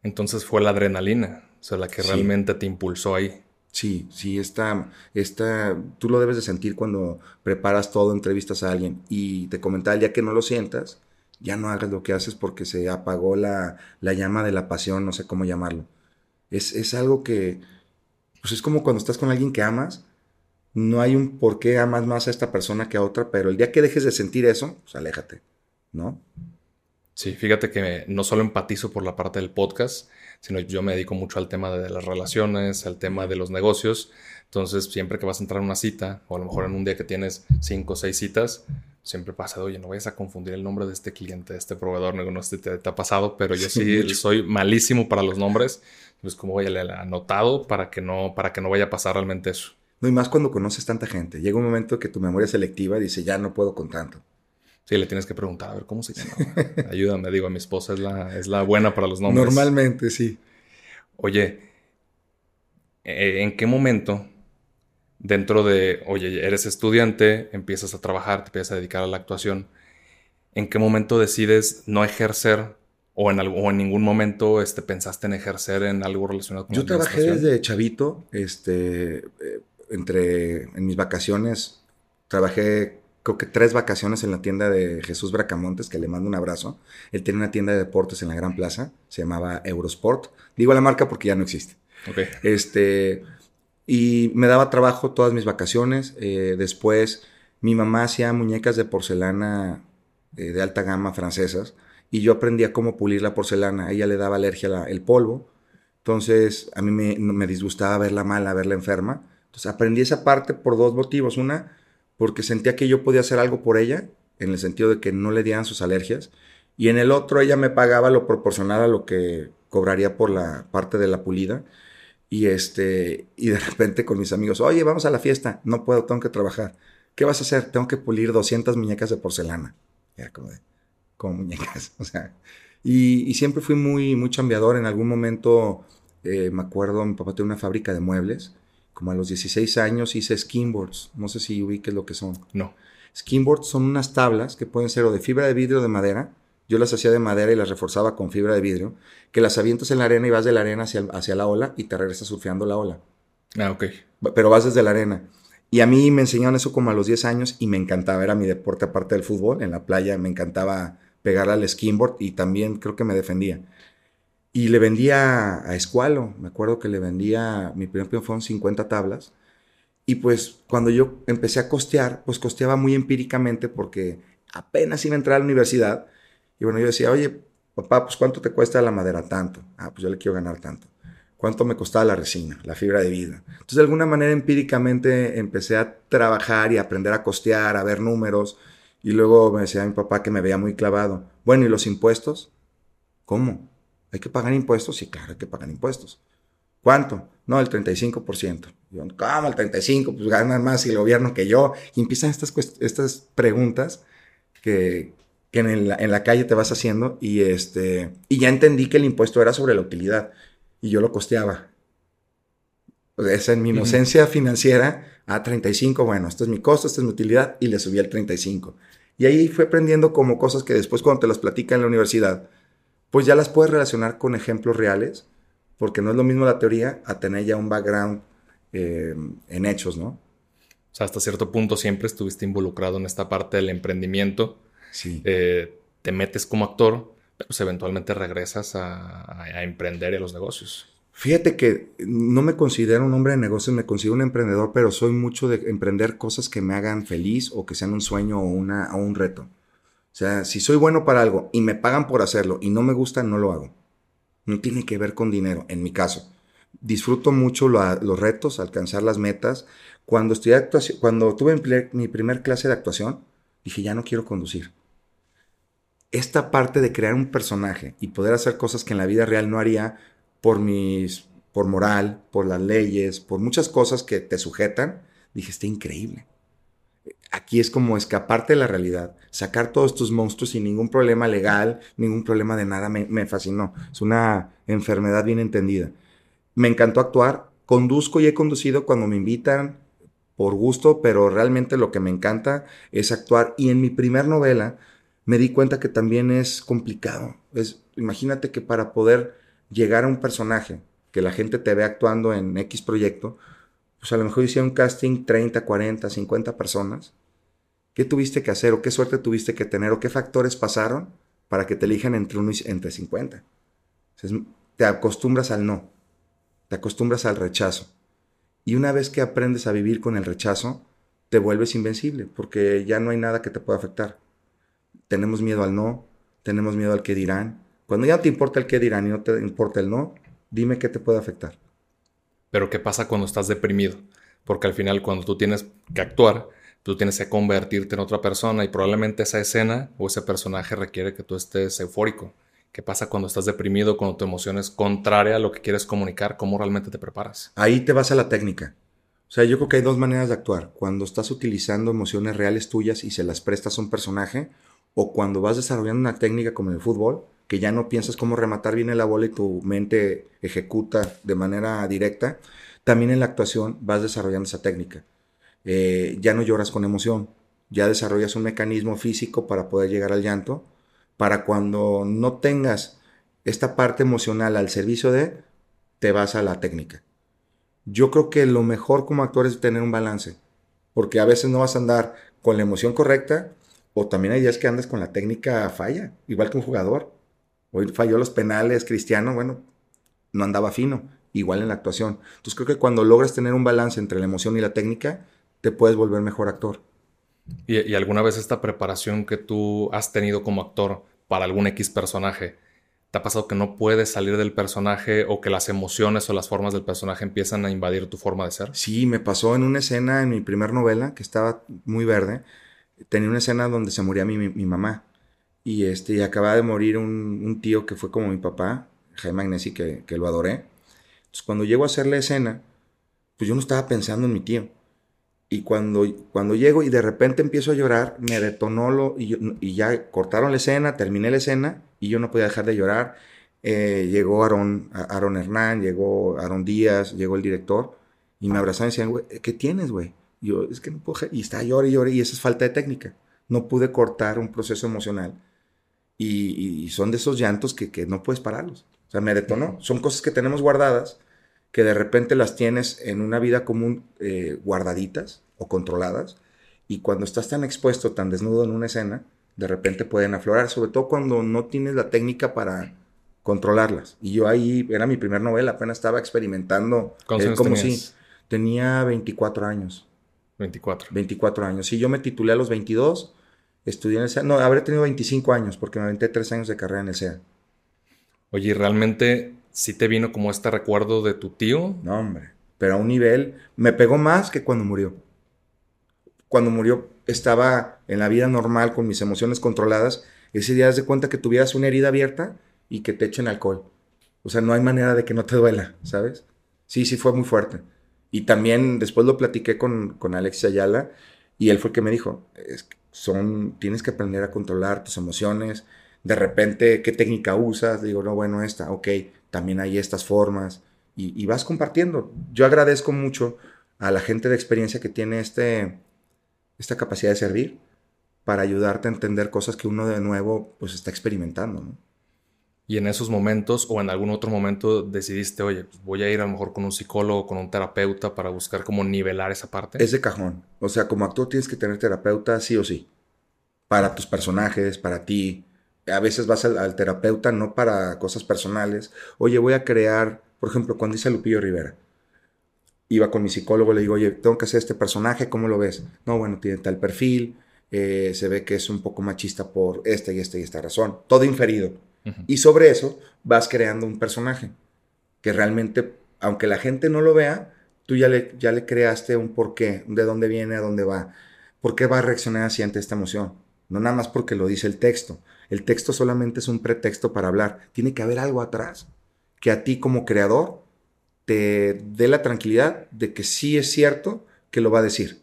[0.03, 2.03] Entonces fue la adrenalina, o sea, la que sí.
[2.03, 3.43] realmente te impulsó ahí.
[3.71, 9.01] Sí, sí, esta, esta, tú lo debes de sentir cuando preparas todo, entrevistas a alguien
[9.09, 11.01] y te comentaba, ya que no lo sientas,
[11.39, 15.05] ya no hagas lo que haces porque se apagó la, la llama de la pasión,
[15.05, 15.85] no sé cómo llamarlo.
[16.51, 17.61] Es, es algo que,
[18.41, 20.05] pues es como cuando estás con alguien que amas,
[20.73, 23.57] no hay un por qué amas más a esta persona que a otra, pero el
[23.57, 25.41] día que dejes de sentir eso, pues aléjate,
[25.93, 26.21] ¿no?
[27.13, 31.15] Sí, fíjate que no solo empatizo por la parte del podcast, sino yo me dedico
[31.15, 34.11] mucho al tema de las relaciones, al tema de los negocios.
[34.45, 36.85] Entonces, siempre que vas a entrar a una cita, o a lo mejor en un
[36.85, 38.65] día que tienes cinco o seis citas,
[39.03, 42.15] siempre pasa, oye, no vayas a confundir el nombre de este cliente, de este proveedor,
[42.15, 45.37] no, sé si te, te, ha pasado, pero yo sí, sí soy malísimo para los
[45.37, 45.81] nombres.
[46.21, 49.49] Pues como voy a anotado para que no, para que no vaya a pasar realmente
[49.49, 49.73] eso.
[49.99, 51.41] No, y más cuando conoces tanta gente.
[51.41, 54.19] Llega un momento que tu memoria selectiva dice, ya no puedo con tanto.
[54.85, 56.35] Sí, le tienes que preguntar, a ver, ¿cómo se llama?
[56.91, 59.45] Ayúdame, digo, a mi esposa es la, es la buena para los nombres.
[59.45, 60.37] Normalmente, sí.
[61.15, 61.59] Oye,
[63.03, 64.27] eh, ¿en qué momento
[65.23, 69.67] dentro de, oye, eres estudiante, empiezas a trabajar, te empiezas a dedicar a la actuación,
[70.53, 72.75] ¿en qué momento decides no ejercer
[73.15, 76.75] o en, algo, o en ningún momento este, pensaste en ejercer en algo relacionado con
[76.75, 81.83] Yo trabajé desde chavito, este, eh, entre, en mis vacaciones,
[82.27, 86.35] trabajé creo que tres vacaciones en la tienda de Jesús Bracamontes, que le mando un
[86.35, 86.77] abrazo.
[87.11, 90.27] Él tiene una tienda de deportes en la Gran Plaza, se llamaba Eurosport.
[90.57, 91.77] Digo la marca porque ya no existe.
[92.09, 92.27] Okay.
[92.43, 93.23] Este,
[93.87, 96.15] y me daba trabajo todas mis vacaciones.
[96.19, 97.23] Eh, después,
[97.61, 99.81] mi mamá hacía muñecas de porcelana
[100.35, 101.75] eh, de alta gama francesas
[102.11, 103.87] y yo aprendía cómo pulir la porcelana.
[103.87, 105.49] A ella le daba alergia la, el polvo.
[105.99, 109.23] Entonces, a mí me, me disgustaba verla mala, verla enferma.
[109.45, 111.37] Entonces, aprendí esa parte por dos motivos.
[111.37, 111.77] Una,
[112.23, 114.07] porque sentía que yo podía hacer algo por ella,
[114.39, 116.31] en el sentido de que no le dieran sus alergias,
[116.77, 120.65] y en el otro ella me pagaba lo proporcional a lo que cobraría por la
[120.71, 121.65] parte de la pulida,
[122.29, 126.05] y este, y de repente con mis amigos, oye, vamos a la fiesta, no puedo,
[126.05, 126.77] tengo que trabajar,
[127.13, 127.73] ¿qué vas a hacer?
[127.73, 129.75] Tengo que pulir 200 muñecas de porcelana,
[130.15, 130.61] era como de,
[131.17, 131.91] como muñecas,
[132.85, 135.83] y siempre fui muy, muy chambeador, en algún momento,
[136.23, 138.55] eh, me acuerdo, mi papá tenía una fábrica de muebles,
[138.93, 141.11] como a los 16 años hice skimboards.
[141.15, 142.37] No sé si ubiques lo que son.
[142.53, 142.73] No.
[143.15, 146.33] Skimboards son unas tablas que pueden ser o de fibra de vidrio o de madera.
[146.69, 148.95] Yo las hacía de madera y las reforzaba con fibra de vidrio,
[149.31, 151.73] que las avientas en la arena y vas de la arena hacia, hacia la ola
[151.77, 152.99] y te regresas surfeando la ola.
[153.57, 153.85] Ah, ok.
[154.33, 155.29] Pero vas desde la arena.
[155.69, 158.35] Y a mí me enseñaron eso como a los 10 años y me encantaba, era
[158.35, 159.61] mi deporte aparte del fútbol.
[159.61, 163.61] En la playa me encantaba pegar al skimboard y también creo que me defendía.
[164.55, 169.33] Y le vendía a Escualo, me acuerdo que le vendía, mi primer fueron 50 tablas.
[170.05, 174.19] Y pues cuando yo empecé a costear, pues costeaba muy empíricamente porque
[174.53, 176.05] apenas iba a entrar a la universidad.
[176.59, 177.41] Y bueno, yo decía, oye,
[177.73, 179.23] papá, pues ¿cuánto te cuesta la madera?
[179.27, 179.61] Tanto.
[179.77, 180.87] Ah, pues yo le quiero ganar tanto.
[181.35, 183.41] ¿Cuánto me costaba la resina, la fibra de vidrio?
[183.47, 188.57] Entonces, de alguna manera empíricamente empecé a trabajar y aprender a costear, a ver números.
[189.01, 191.23] Y luego me decía mi papá que me veía muy clavado.
[191.43, 192.51] Bueno, ¿y los impuestos?
[193.25, 193.72] ¿Cómo?
[194.13, 194.95] ¿Hay que pagar impuestos?
[194.95, 196.21] Sí, claro, hay que pagar impuestos.
[196.81, 197.27] ¿Cuánto?
[197.47, 198.67] No, el 35%.
[198.91, 200.13] Yo, ¿cómo el 35?
[200.13, 201.73] Pues ganan más el gobierno que yo.
[201.95, 204.03] Y empiezan estas, estas preguntas
[204.61, 205.13] que,
[205.49, 208.97] que en, la, en, la, calle te vas haciendo y, este, y ya entendí que
[208.97, 210.31] el impuesto era sobre la utilidad
[210.79, 211.71] y yo lo costeaba.
[213.17, 217.11] Esa en mi inocencia financiera, a 35, bueno, esto es mi costo, esta es mi
[217.11, 218.75] utilidad y le subí al 35.
[219.17, 222.49] Y ahí fue aprendiendo como cosas que después cuando te las platica en la universidad,
[223.13, 225.27] pues ya las puedes relacionar con ejemplos reales,
[225.77, 228.23] porque no es lo mismo la teoría a tener ya un background
[228.71, 229.13] eh,
[229.49, 230.07] en hechos, ¿no?
[230.07, 234.57] O sea, hasta cierto punto siempre estuviste involucrado en esta parte del emprendimiento.
[234.91, 235.21] Sí.
[235.25, 240.89] Eh, te metes como actor, pero pues eventualmente regresas a, a, emprender en los negocios.
[241.11, 245.11] Fíjate que no me considero un hombre de negocios, me considero un emprendedor, pero soy
[245.11, 248.89] mucho de emprender cosas que me hagan feliz o que sean un sueño o, una,
[248.95, 249.47] o un reto.
[250.13, 252.93] O sea, si soy bueno para algo y me pagan por hacerlo y no me
[252.93, 253.73] gusta, no lo hago.
[254.45, 256.31] No tiene que ver con dinero, en mi caso.
[256.81, 259.65] Disfruto mucho los retos, alcanzar las metas.
[260.05, 263.21] Cuando, estudié cuando tuve mi primer clase de actuación,
[263.65, 264.71] dije, ya no quiero conducir.
[266.11, 269.49] Esta parte de crear un personaje y poder hacer cosas que en la vida real
[269.49, 269.97] no haría
[270.41, 275.01] por mis, por moral, por las leyes, por muchas cosas que te sujetan,
[275.33, 276.27] dije, está increíble
[277.33, 281.79] aquí es como escaparte de la realidad, sacar todos tus monstruos sin ningún problema legal,
[281.97, 283.73] ningún problema de nada, me, fascinó.
[283.91, 285.89] Es una enfermedad bien entendida.
[286.53, 289.79] Me encantó actuar, conduzco y he conducido cuando me invitan
[290.35, 293.55] por gusto, pero realmente lo que me encanta es actuar.
[293.57, 294.77] Y en mi primer novela
[295.25, 297.35] me di cuenta que también es complicado.
[297.55, 299.35] Es, imagínate que para poder
[299.71, 300.79] llegar a un personaje,
[301.11, 303.39] que la gente te ve actuando en X proyecto,
[303.99, 307.13] pues a lo mejor hicieron un casting 30, 40, 50 personas
[307.93, 311.09] ¿Qué tuviste que hacer o qué suerte tuviste que tener o qué factores pasaron
[311.47, 313.43] para que te elijan entre uno y entre 50?
[314.77, 315.91] te acostumbras al no,
[316.69, 317.87] te acostumbras al rechazo.
[318.65, 320.85] Y una vez que aprendes a vivir con el rechazo,
[321.29, 324.17] te vuelves invencible porque ya no hay nada que te pueda afectar.
[325.07, 326.07] Tenemos miedo al no,
[326.43, 327.61] tenemos miedo al que dirán.
[327.85, 330.15] Cuando ya no te importa el qué dirán y no te importa el no,
[330.49, 331.57] dime qué te puede afectar.
[332.49, 333.97] Pero ¿qué pasa cuando estás deprimido?
[334.45, 336.47] Porque al final cuando tú tienes que actuar,
[336.83, 341.13] tú tienes que convertirte en otra persona y probablemente esa escena o ese personaje requiere
[341.13, 342.33] que tú estés eufórico.
[342.71, 346.37] ¿Qué pasa cuando estás deprimido, cuando tu emoción es contraria a lo que quieres comunicar?
[346.37, 347.51] ¿Cómo realmente te preparas?
[347.55, 348.75] Ahí te vas a la técnica.
[349.29, 350.71] O sea, yo creo que hay dos maneras de actuar.
[350.73, 354.49] Cuando estás utilizando emociones reales tuyas y se las prestas a un personaje,
[354.95, 358.35] o cuando vas desarrollando una técnica como en el fútbol, que ya no piensas cómo
[358.35, 362.39] rematar bien la bola y tu mente ejecuta de manera directa,
[362.83, 365.03] también en la actuación vas desarrollando esa técnica.
[365.65, 367.29] Eh, ya no lloras con emoción,
[367.69, 370.63] ya desarrollas un mecanismo físico para poder llegar al llanto,
[371.17, 372.99] para cuando no tengas
[373.45, 375.37] esta parte emocional al servicio de,
[375.99, 377.03] te vas a la técnica.
[377.85, 380.35] Yo creo que lo mejor como actor es tener un balance,
[380.93, 383.53] porque a veces no vas a andar con la emoción correcta,
[383.93, 387.13] o también hay días que andas con la técnica falla, igual que un jugador.
[387.71, 389.61] Hoy falló los penales, Cristiano, bueno,
[390.31, 392.19] no andaba fino, igual en la actuación.
[392.37, 395.25] Entonces creo que cuando logras tener un balance entre la emoción y la técnica,
[395.63, 396.81] te puedes volver mejor actor.
[397.67, 402.57] ¿Y, alguna vez esta preparación que tú has tenido como actor para algún X personaje,
[403.11, 406.49] te ha pasado que no puedes salir del personaje o que las emociones o las
[406.49, 408.75] formas del personaje empiezan a invadir tu forma de ser?
[408.75, 412.43] Sí, me pasó en una escena en mi primer novela que estaba muy verde.
[413.07, 415.05] Tenía una escena donde se moría mi, mi, mamá
[415.63, 419.73] y, este, y acababa de morir un, tío que fue como mi papá, Jaime Agnesi,
[419.73, 420.65] que, que lo adoré.
[421.19, 422.61] Entonces, cuando llego a hacer la escena,
[423.37, 424.67] pues yo no estaba pensando en mi tío
[425.53, 430.49] y cuando, cuando llego y de repente empiezo a llorar, me detonó y, ya cortaron
[430.49, 433.17] la escena, terminé la escena y yo no podía dejar de llorar.
[433.61, 437.95] Eh, llegó Aaron, Aaron Hernán, llegó Aaron Díaz, llegó el director
[438.39, 440.15] y me abrazaron y decían, güey, ¿qué tienes, güey?
[440.41, 442.71] Yo, es que no puedo, y está llorando y llorando y esa es falta de
[442.71, 443.15] técnica.
[443.47, 445.35] No pude cortar un proceso emocional
[446.17, 448.87] y, son de esos llantos que, que no puedes pararlos.
[449.07, 449.77] O sea, me detonó.
[449.81, 451.19] Son cosas que tenemos guardadas
[451.73, 456.37] que de repente las tienes en una vida común eh, guardaditas o controladas
[456.87, 459.23] y cuando estás tan expuesto, tan desnudo en una escena,
[459.55, 462.93] de repente pueden aflorar, sobre todo cuando no tienes la técnica para
[463.41, 464.17] controlarlas.
[464.21, 467.17] Y yo ahí, era mi primer novela, apenas estaba experimentando.
[467.39, 467.99] Eh, como si
[468.47, 470.07] tenía 24 años.
[470.59, 471.09] 24.
[471.11, 471.87] 24 años.
[471.87, 473.33] Sí, yo me titulé a los 22,
[473.85, 474.43] estudié en el SEA.
[474.43, 477.39] No, habré tenido 25 años porque me aventé 3 años de carrera en el SEA.
[478.51, 481.97] Oye, ¿realmente sí te vino como este recuerdo de tu tío.
[482.03, 482.51] No, hombre.
[482.77, 485.13] Pero a un nivel, me pegó más que cuando murió.
[486.47, 490.23] Cuando murió estaba en la vida normal con mis emociones controladas.
[490.53, 492.57] Ese día das de cuenta que tuvieras una herida abierta
[492.87, 493.83] y que te echen alcohol.
[494.43, 496.45] O sea, no hay manera de que no te duela, ¿sabes?
[496.85, 497.81] Sí, sí fue muy fuerte.
[498.29, 501.11] Y también después lo platiqué con, con Alex Ayala
[501.57, 502.45] y él fue el que me dijo,
[503.11, 505.85] son, tienes que aprender a controlar tus emociones.
[506.23, 508.01] De repente, ¿qué técnica usas?
[508.01, 509.07] Digo, no, bueno, esta, ok,
[509.53, 510.81] también hay estas formas.
[511.15, 512.33] Y, y vas compartiendo.
[512.51, 513.57] Yo agradezco mucho
[513.99, 515.99] a la gente de experiencia que tiene este,
[516.79, 517.79] esta capacidad de servir
[518.43, 521.81] para ayudarte a entender cosas que uno de nuevo pues está experimentando.
[521.81, 521.97] ¿no?
[522.87, 526.41] Y en esos momentos o en algún otro momento decidiste, oye, pues voy a ir
[526.41, 530.03] a lo mejor con un psicólogo, con un terapeuta para buscar cómo nivelar esa parte.
[530.03, 530.63] Es de cajón.
[530.79, 533.07] O sea, como actor tienes que tener terapeuta sí o sí.
[533.87, 535.63] Para tus personajes, para ti.
[536.07, 539.11] A veces vas al, terapeuta no para cosas personales.
[539.37, 541.95] Oye, voy a crear, por ejemplo, cuando dice Lupillo Rivera.
[543.09, 546.03] Iba con mi psicólogo, le digo, oye, tengo que hacer este personaje, ¿cómo lo ves?
[546.25, 547.57] No, bueno, tiene tal perfil,
[547.91, 551.19] eh, se ve que es un poco machista por esta y esta y esta razón.
[551.27, 551.93] Todo inferido
[552.47, 554.71] y sobre eso vas creando un personaje
[555.41, 557.73] que realmente, aunque la gente no lo vea,
[558.05, 561.33] tú ya le, ya le creaste un porqué, de dónde viene, a dónde va,
[561.81, 563.53] por qué va a reaccionar así ante esta emoción.
[563.89, 565.39] No nada más porque lo dice el texto.
[565.73, 567.79] El texto solamente es un pretexto para hablar.
[567.93, 569.07] Tiene que haber algo atrás
[569.59, 570.83] que a ti como creador
[571.45, 575.41] te dé la tranquilidad de que sí es cierto que lo va a decir.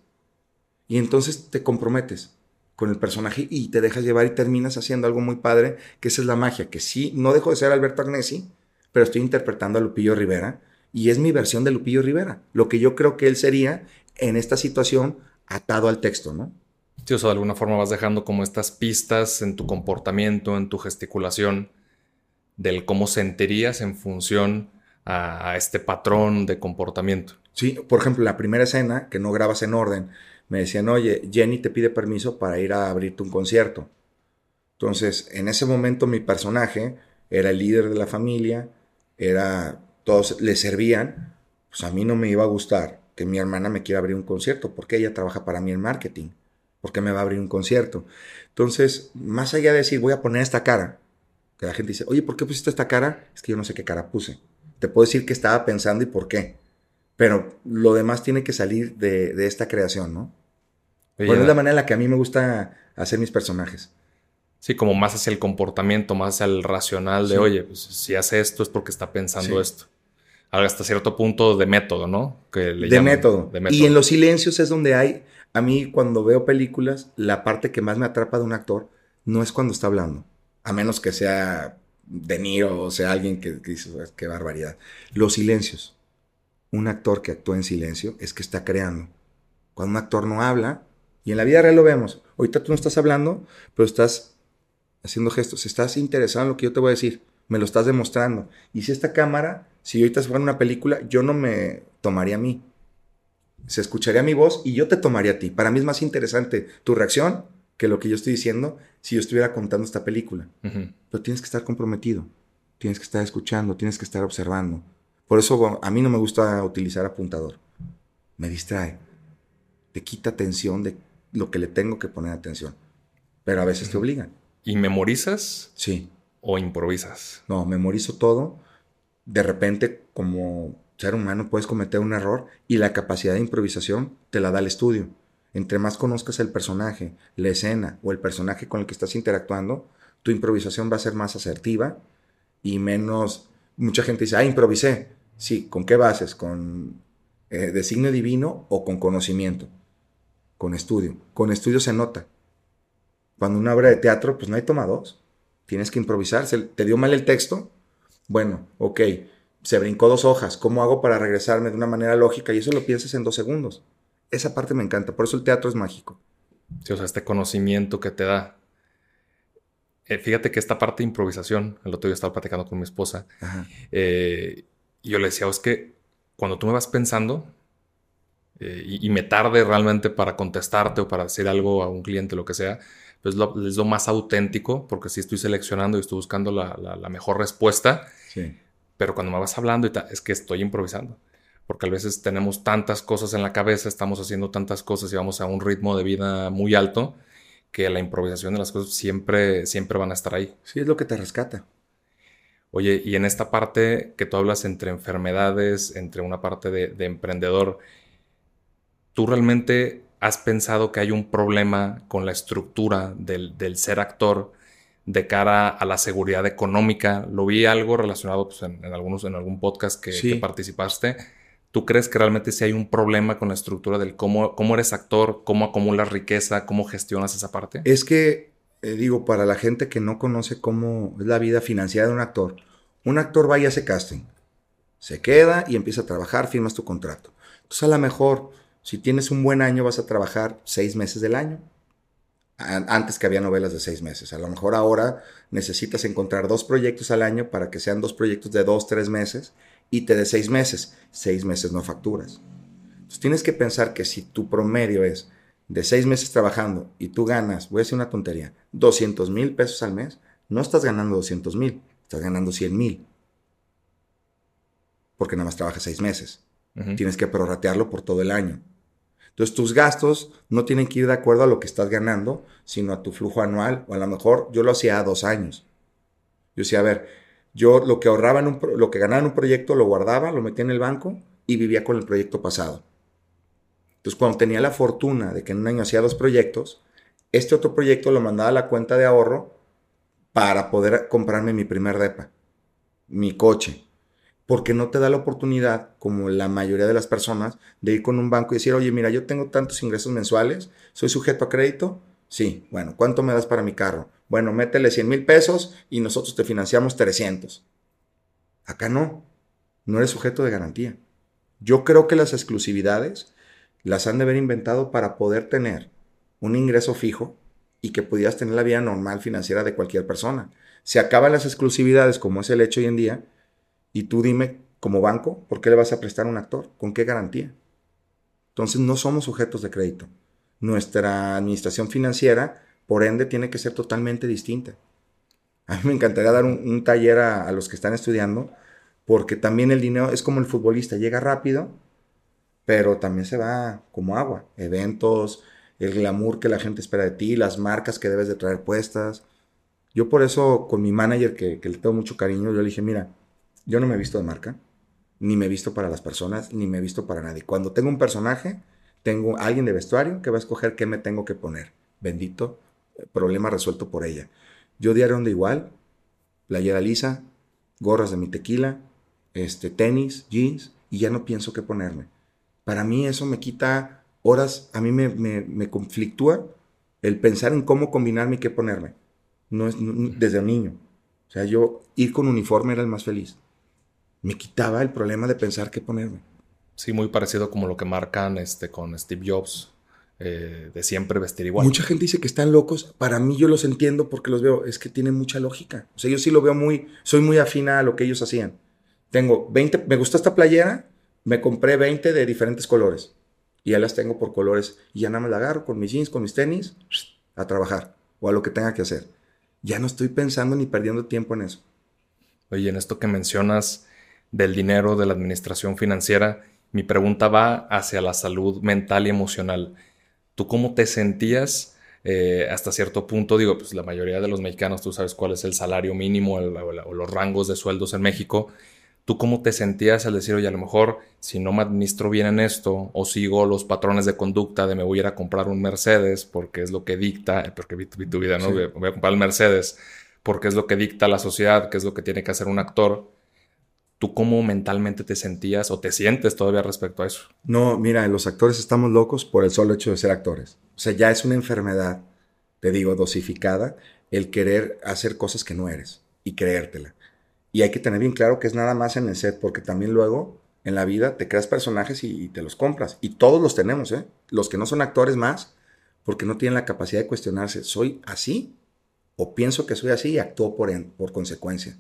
[0.87, 2.37] Y entonces te comprometes
[2.77, 6.23] con el personaje y te dejas llevar y terminas haciendo algo muy padre, que esa
[6.23, 8.49] es la magia, que sí, no dejo de ser Alberto Agnesi,
[8.93, 10.61] pero estoy interpretando a Lupillo Rivera
[10.93, 14.37] y es mi versión de Lupillo Rivera, lo que yo creo que él sería en
[14.37, 16.53] esta situación atado al texto, ¿no?
[17.05, 20.79] Sí, o de alguna forma vas dejando como estas pistas en tu comportamiento, en tu
[20.79, 21.71] gesticulación,
[22.57, 24.71] del cómo sentirías en función
[25.05, 27.35] a, a este patrón de comportamiento.
[27.53, 30.11] Sí, por ejemplo, la primera escena, que no grabas en orden,
[30.49, 33.89] me decían, oye, Jenny te pide permiso para ir a abrirte un concierto.
[34.73, 36.97] Entonces, en ese momento mi personaje
[37.31, 38.69] era el líder de la familia,
[39.19, 41.35] era, todos le servían,
[41.69, 44.23] pues a mí no me iba a gustar que mi hermana me quiera abrir un
[44.23, 46.31] concierto, porque ella trabaja para mí en marketing,
[46.81, 48.05] porque me va a abrir un concierto.
[48.49, 50.99] Entonces, más allá de decir, voy a poner esta cara,
[51.59, 53.29] que la gente dice, oye, ¿por qué pusiste esta cara?
[53.35, 54.39] Es que yo no sé qué cara puse.
[54.79, 56.57] Te puedo decir qué estaba pensando y por qué.
[57.17, 60.33] Pero lo demás tiene que salir de, de esta creación, ¿no?
[61.19, 63.91] Bueno, es la manera en la que a mí me gusta hacer mis personajes.
[64.59, 68.41] Sí, como más hacia el comportamiento, más hacia el racional de, oye, pues, si hace
[68.41, 69.87] esto es porque está pensando esto.
[70.51, 72.37] Hasta cierto punto de método, ¿no?
[72.53, 73.51] Que de, método.
[73.53, 73.79] de, método.
[73.79, 77.83] Y en los silencios es donde hay, a mí cuando veo películas, la parte que
[77.83, 78.89] más me atrapa de un actor
[79.25, 80.25] no es cuando está hablando,
[80.65, 84.77] a menos que sea De Niro o sea alguien que, dice, qué barbaridad.
[85.13, 85.97] Los silencios.
[86.73, 89.09] Un actor que actúa en silencio es que está creando.
[89.75, 90.83] Cuando un actor no habla,
[91.25, 92.23] y en la vida real lo vemos.
[92.39, 94.35] Ahorita tú no estás hablando, pero estás
[95.03, 95.67] haciendo gestos.
[95.67, 97.23] Estás interesado en lo que yo te voy a decir.
[97.49, 98.49] Me lo estás demostrando.
[98.73, 102.63] Y si esta cámara, si ahorita fuera una película, yo no me tomaría a mí.
[103.67, 105.51] Se escucharía mi voz y yo te tomaría a ti.
[105.51, 107.45] Para mí es más interesante tu reacción
[107.77, 110.49] que lo que yo estoy diciendo si yo estuviera contando esta película.
[110.63, 112.27] Pero tienes que estar comprometido.
[112.79, 114.83] Tienes que estar escuchando, tienes que estar observando.
[115.27, 117.59] Por eso a mí no me gusta utilizar apuntador.
[118.37, 118.99] Me distrae.
[119.93, 120.97] Te quita atención de
[121.33, 122.75] lo que le tengo que poner atención.
[123.45, 124.33] Pero a veces te obligan.
[124.65, 125.71] ¿Y memorizas?
[125.75, 126.11] Sí.
[126.41, 127.43] ¿O improvisas?
[127.49, 128.59] No, memorizo todo.
[129.25, 134.41] De repente, como ser humano, puedes cometer un error y la capacidad de improvisación te
[134.41, 135.09] la da el estudio.
[135.55, 139.89] Entre más conozcas el personaje, la escena o el personaje con el que estás interactuando,
[140.23, 141.99] tu improvisación va a ser más asertiva
[142.63, 143.49] y menos...
[143.77, 145.09] Mucha gente dice, ah, improvisé.
[145.39, 146.35] Sí, ¿con qué bases?
[146.35, 147.01] ¿Con
[147.49, 149.69] eh, designio divino o con conocimiento?
[150.61, 151.17] con estudio.
[151.33, 152.27] Con estudio se nota.
[153.39, 155.19] Cuando una obra de teatro, pues no hay toma dos.
[155.65, 156.47] Tienes que improvisar.
[156.47, 157.71] ¿Te dio mal el texto?
[158.29, 159.01] Bueno, ok.
[159.63, 160.57] Se brincó dos hojas.
[160.57, 162.53] ¿Cómo hago para regresarme de una manera lógica?
[162.53, 163.83] Y eso lo piensas en dos segundos.
[164.31, 165.15] Esa parte me encanta.
[165.15, 166.19] Por eso el teatro es mágico.
[166.85, 168.57] Sí, o sea, este conocimiento que te da.
[170.07, 173.27] Eh, fíjate que esta parte de improvisación, el otro día estaba platicando con mi esposa,
[173.93, 174.65] eh,
[175.03, 175.95] y yo le decía, es que
[176.35, 177.47] cuando tú me vas pensando,
[178.59, 182.45] eh, y, me tarde realmente para contestarte o para decir algo a un cliente, lo
[182.45, 182.79] que sea,
[183.23, 187.09] pues lo, es lo más auténtico, porque si estoy seleccionando y estoy buscando la, la,
[187.09, 188.59] mejor respuesta, sí.
[189.01, 191.17] Pero cuando me vas hablando y es que estoy improvisando,
[191.67, 195.41] porque a veces tenemos tantas cosas en la cabeza, estamos haciendo tantas cosas y vamos
[195.41, 197.15] a un ritmo de vida muy alto,
[197.73, 200.55] que la improvisación de las cosas siempre, siempre van a estar ahí.
[200.65, 201.65] Sí, es lo que te rescata.
[202.73, 207.07] Oye, y en esta parte que tú hablas entre enfermedades, entre una parte de, de
[207.07, 207.79] emprendedor,
[209.15, 214.53] ¿Tú realmente has pensado que hay un problema con la estructura del, ser actor
[215.13, 217.27] de cara a la seguridad económica?
[217.31, 221.17] Lo vi algo relacionado pues, en, algunos, en algún podcast que, participaste.
[221.73, 224.93] ¿Tú crees que realmente si hay un problema con la estructura del cómo, cómo eres
[224.93, 227.81] actor, cómo acumulas riqueza, cómo gestionas esa parte?
[227.85, 232.09] Es que, eh, digo, para la gente que no conoce cómo es la vida financiera
[232.09, 232.57] de un actor,
[233.05, 234.23] un actor va y hace casting,
[234.99, 237.33] se queda y empieza a trabajar, firmas tu contrato.
[237.63, 238.51] Entonces, a lo mejor,
[238.83, 241.59] si tienes un buen año, vas a trabajar seis meses del año.
[242.61, 244.33] Antes que había novelas de seis meses.
[244.33, 248.53] A lo mejor ahora necesitas encontrar dos proyectos al año para que sean dos proyectos
[248.53, 249.55] de dos, tres meses
[249.91, 250.95] y te dé seis meses.
[251.11, 252.41] Seis meses no facturas.
[252.93, 255.31] Entonces tienes que pensar que si tu promedio es
[255.69, 259.83] de seis meses trabajando y tú ganas, voy a decir una tontería, 200 mil pesos
[259.83, 260.19] al mes,
[260.49, 263.07] no estás ganando 200 mil, estás ganando 100 mil.
[265.17, 266.41] Porque nada más trabajas seis meses.
[266.97, 268.63] Tienes que prorratearlo por todo el año.
[269.31, 272.93] Entonces tus gastos no tienen que ir de acuerdo a lo que estás ganando, sino
[272.93, 275.67] a tu flujo anual, o a lo mejor yo lo hacía a dos años.
[276.57, 277.09] Yo decía, a ver,
[277.55, 280.43] yo lo que ahorraba en un, lo que ganaba en un proyecto lo guardaba, lo
[280.43, 282.83] metía en el banco y vivía con el proyecto pasado.
[283.97, 286.83] Entonces, cuando tenía la fortuna de que en un año hacía dos proyectos,
[287.33, 289.55] este otro proyecto lo mandaba a la cuenta de ahorro
[290.33, 292.31] para poder comprarme mi primer depa,
[293.09, 293.85] mi coche.
[294.51, 298.19] Porque no te da la oportunidad, como la mayoría de las personas, de ir con
[298.19, 302.03] un banco y decir, oye, mira, yo tengo tantos ingresos mensuales, soy sujeto a crédito.
[302.27, 304.09] Sí, bueno, ¿cuánto me das para mi carro?
[304.29, 307.65] Bueno, métele 100 mil pesos y nosotros te financiamos 300.
[308.65, 309.23] Acá no,
[309.85, 310.97] no eres sujeto de garantía.
[311.61, 313.33] Yo creo que las exclusividades
[313.85, 315.91] las han de haber inventado para poder tener
[316.41, 317.37] un ingreso fijo
[317.83, 320.51] y que pudieras tener la vida normal financiera de cualquier persona.
[320.83, 323.25] Se acaban las exclusividades, como es el hecho hoy en día,
[323.93, 326.71] y tú dime, como banco, ¿por qué le vas a prestar a un actor?
[326.79, 327.53] ¿Con qué garantía?
[328.51, 330.07] Entonces no somos sujetos de crédito.
[330.59, 334.75] Nuestra administración financiera por ende tiene que ser totalmente distinta.
[335.67, 338.51] A mí me encantaría dar un, taller a, los que están estudiando,
[339.05, 341.71] porque también el dinero es como el futbolista, llega rápido,
[342.65, 344.45] pero también se va como agua.
[344.57, 345.43] Eventos,
[345.79, 349.25] el glamour que la gente espera de ti, las marcas que debes de traer puestas.
[349.95, 352.83] Yo por eso con mi manager, que, que le tengo mucho cariño, yo le dije,
[352.83, 353.09] mira,
[353.71, 354.57] yo no me he visto de marca,
[355.21, 357.43] ni me he visto para las personas, ni me he visto para nadie.
[357.43, 358.61] Cuando tengo un personaje,
[359.05, 361.73] tengo alguien de vestuario que va a escoger qué me tengo que poner.
[362.01, 362.59] Bendito
[363.13, 364.29] problema resuelto por ella.
[364.81, 365.71] Yo diario ando igual,
[366.49, 367.23] playera lisa,
[367.79, 368.81] gorras de mi tequila,
[369.35, 372.07] este, tenis, jeans, y ya no pienso qué ponerme.
[372.65, 376.45] Para mí eso me quita horas, a mí me, me, conflictúa
[377.03, 378.95] el pensar en cómo combinarme y qué ponerme.
[379.49, 379.77] No es
[380.19, 380.75] desde niño.
[381.29, 383.37] O sea, yo ir con uniforme era el más feliz.
[384.23, 386.21] Me quitaba el problema de pensar qué ponerme.
[386.75, 389.71] Sí, muy parecido como lo que marcan este, con Steve Jobs
[390.19, 391.67] eh, de siempre vestir igual.
[391.67, 392.95] Mucha gente dice que están locos.
[392.99, 395.87] Para mí yo los entiendo porque los veo, es que tienen mucha lógica.
[395.97, 398.59] O sea, yo sí lo veo muy, soy muy afina a lo que ellos hacían.
[399.11, 400.91] Tengo 20, me gustó esta playera,
[401.25, 403.15] me compré 20 de diferentes colores.
[403.65, 404.79] Y ya las tengo por colores.
[404.93, 406.77] Y ya nada más la agarro con mis jeans, con mis tenis,
[407.35, 409.07] a trabajar o a lo que tenga que hacer.
[409.63, 411.63] Ya no estoy pensando ni perdiendo tiempo en eso.
[412.51, 413.87] Oye, en esto que mencionas
[414.33, 419.75] del dinero, de la administración financiera, mi pregunta va hacia la salud mental y emocional.
[420.35, 423.39] ¿Tú cómo te sentías eh, hasta cierto punto?
[423.39, 426.95] Digo, pues la mayoría de los mexicanos, tú sabes cuál es el salario mínimo o
[426.95, 428.49] los rangos de sueldos en México.
[429.05, 432.27] ¿Tú cómo te sentías al decir, oye, a lo mejor si no me administro bien
[432.27, 435.49] en esto o sigo los patrones de conducta de me voy a ir a comprar
[435.49, 438.53] un Mercedes porque es lo que dicta, eh, porque vi, tu vida, ¿no?
[438.53, 439.79] Voy a comprar el Mercedes
[440.23, 442.61] porque es lo que dicta la sociedad, que es lo que tiene que hacer un
[442.61, 443.11] actor
[444.01, 447.29] ¿Tú cómo mentalmente te sentías o te sientes todavía respecto a eso?
[447.45, 450.57] No, mira, los actores estamos locos por el solo hecho de ser actores.
[450.75, 452.01] O sea, ya es una enfermedad,
[452.61, 453.77] te digo, dosificada,
[454.11, 456.95] el querer hacer cosas que no eres y creértela.
[457.53, 459.93] Y hay que tener bien claro que es nada más en el set, porque también
[459.93, 462.97] luego en la vida te creas personajes y, te los compras.
[463.03, 464.07] Y todos los tenemos, ¿eh?
[464.31, 465.53] Los que no son actores más,
[466.05, 468.57] porque no tienen la capacidad de cuestionarse, ¿soy así?
[469.17, 471.77] ¿O pienso que soy así y actúo por, por consecuencia?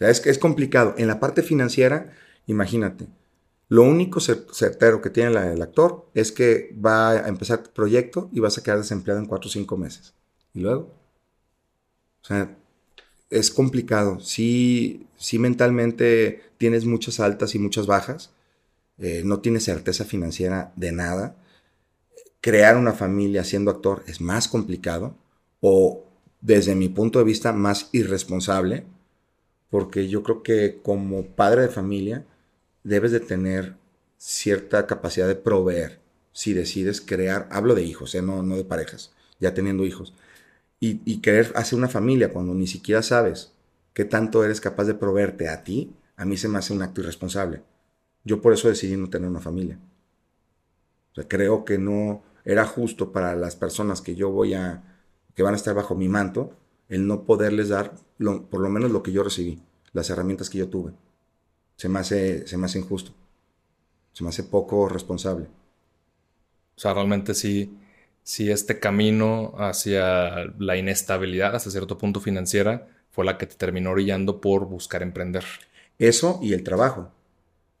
[0.00, 0.94] Sea, es, es complicado.
[0.98, 2.12] En la parte financiera,
[2.46, 3.06] imagínate,
[3.70, 8.40] lo único certero que tiene el actor es que va a empezar tu proyecto y
[8.40, 10.12] vas a quedar desempleado en cuatro o cinco meses.
[10.52, 10.92] ¿Y luego?
[12.20, 12.58] O sea,
[13.30, 14.18] es complicado.
[14.18, 18.32] Sí, sí mentalmente tienes muchas altas y muchas bajas.
[18.98, 21.36] Eh, no tienes certeza financiera de nada.
[22.40, 25.14] Crear una familia siendo actor es más complicado
[25.60, 26.06] o,
[26.40, 28.84] desde mi punto de vista, más irresponsable
[29.70, 32.24] porque yo creo que como padre de familia
[32.84, 33.76] debes de tener
[34.18, 36.00] cierta capacidad de proveer
[36.32, 38.22] si decides crear, hablo de hijos, ¿eh?
[38.22, 40.14] no, no de parejas, ya teniendo hijos,
[40.82, 43.52] y, querer hacer una familia cuando ni siquiera sabes
[43.92, 47.02] qué tanto eres capaz de proveerte a ti, a mí se me hace un acto
[47.02, 47.62] irresponsable.
[48.24, 49.78] Yo por eso decidí no tener una familia.
[51.28, 54.82] Creo que no era justo para las personas que yo voy a,
[55.34, 56.56] que van a estar bajo mi manto,
[56.88, 57.92] el no poderles dar
[58.50, 60.92] por lo menos lo que yo recibí, las herramientas que yo tuve.
[61.76, 63.12] Se me hace, se me hace injusto.
[64.12, 65.46] Se me hace poco responsable.
[66.76, 67.76] O sea, realmente sí,
[68.22, 73.90] sí este camino hacia la inestabilidad, hasta cierto punto financiera, fue la que te terminó
[73.90, 75.44] orillando por buscar emprender.
[75.98, 77.10] Eso y el trabajo.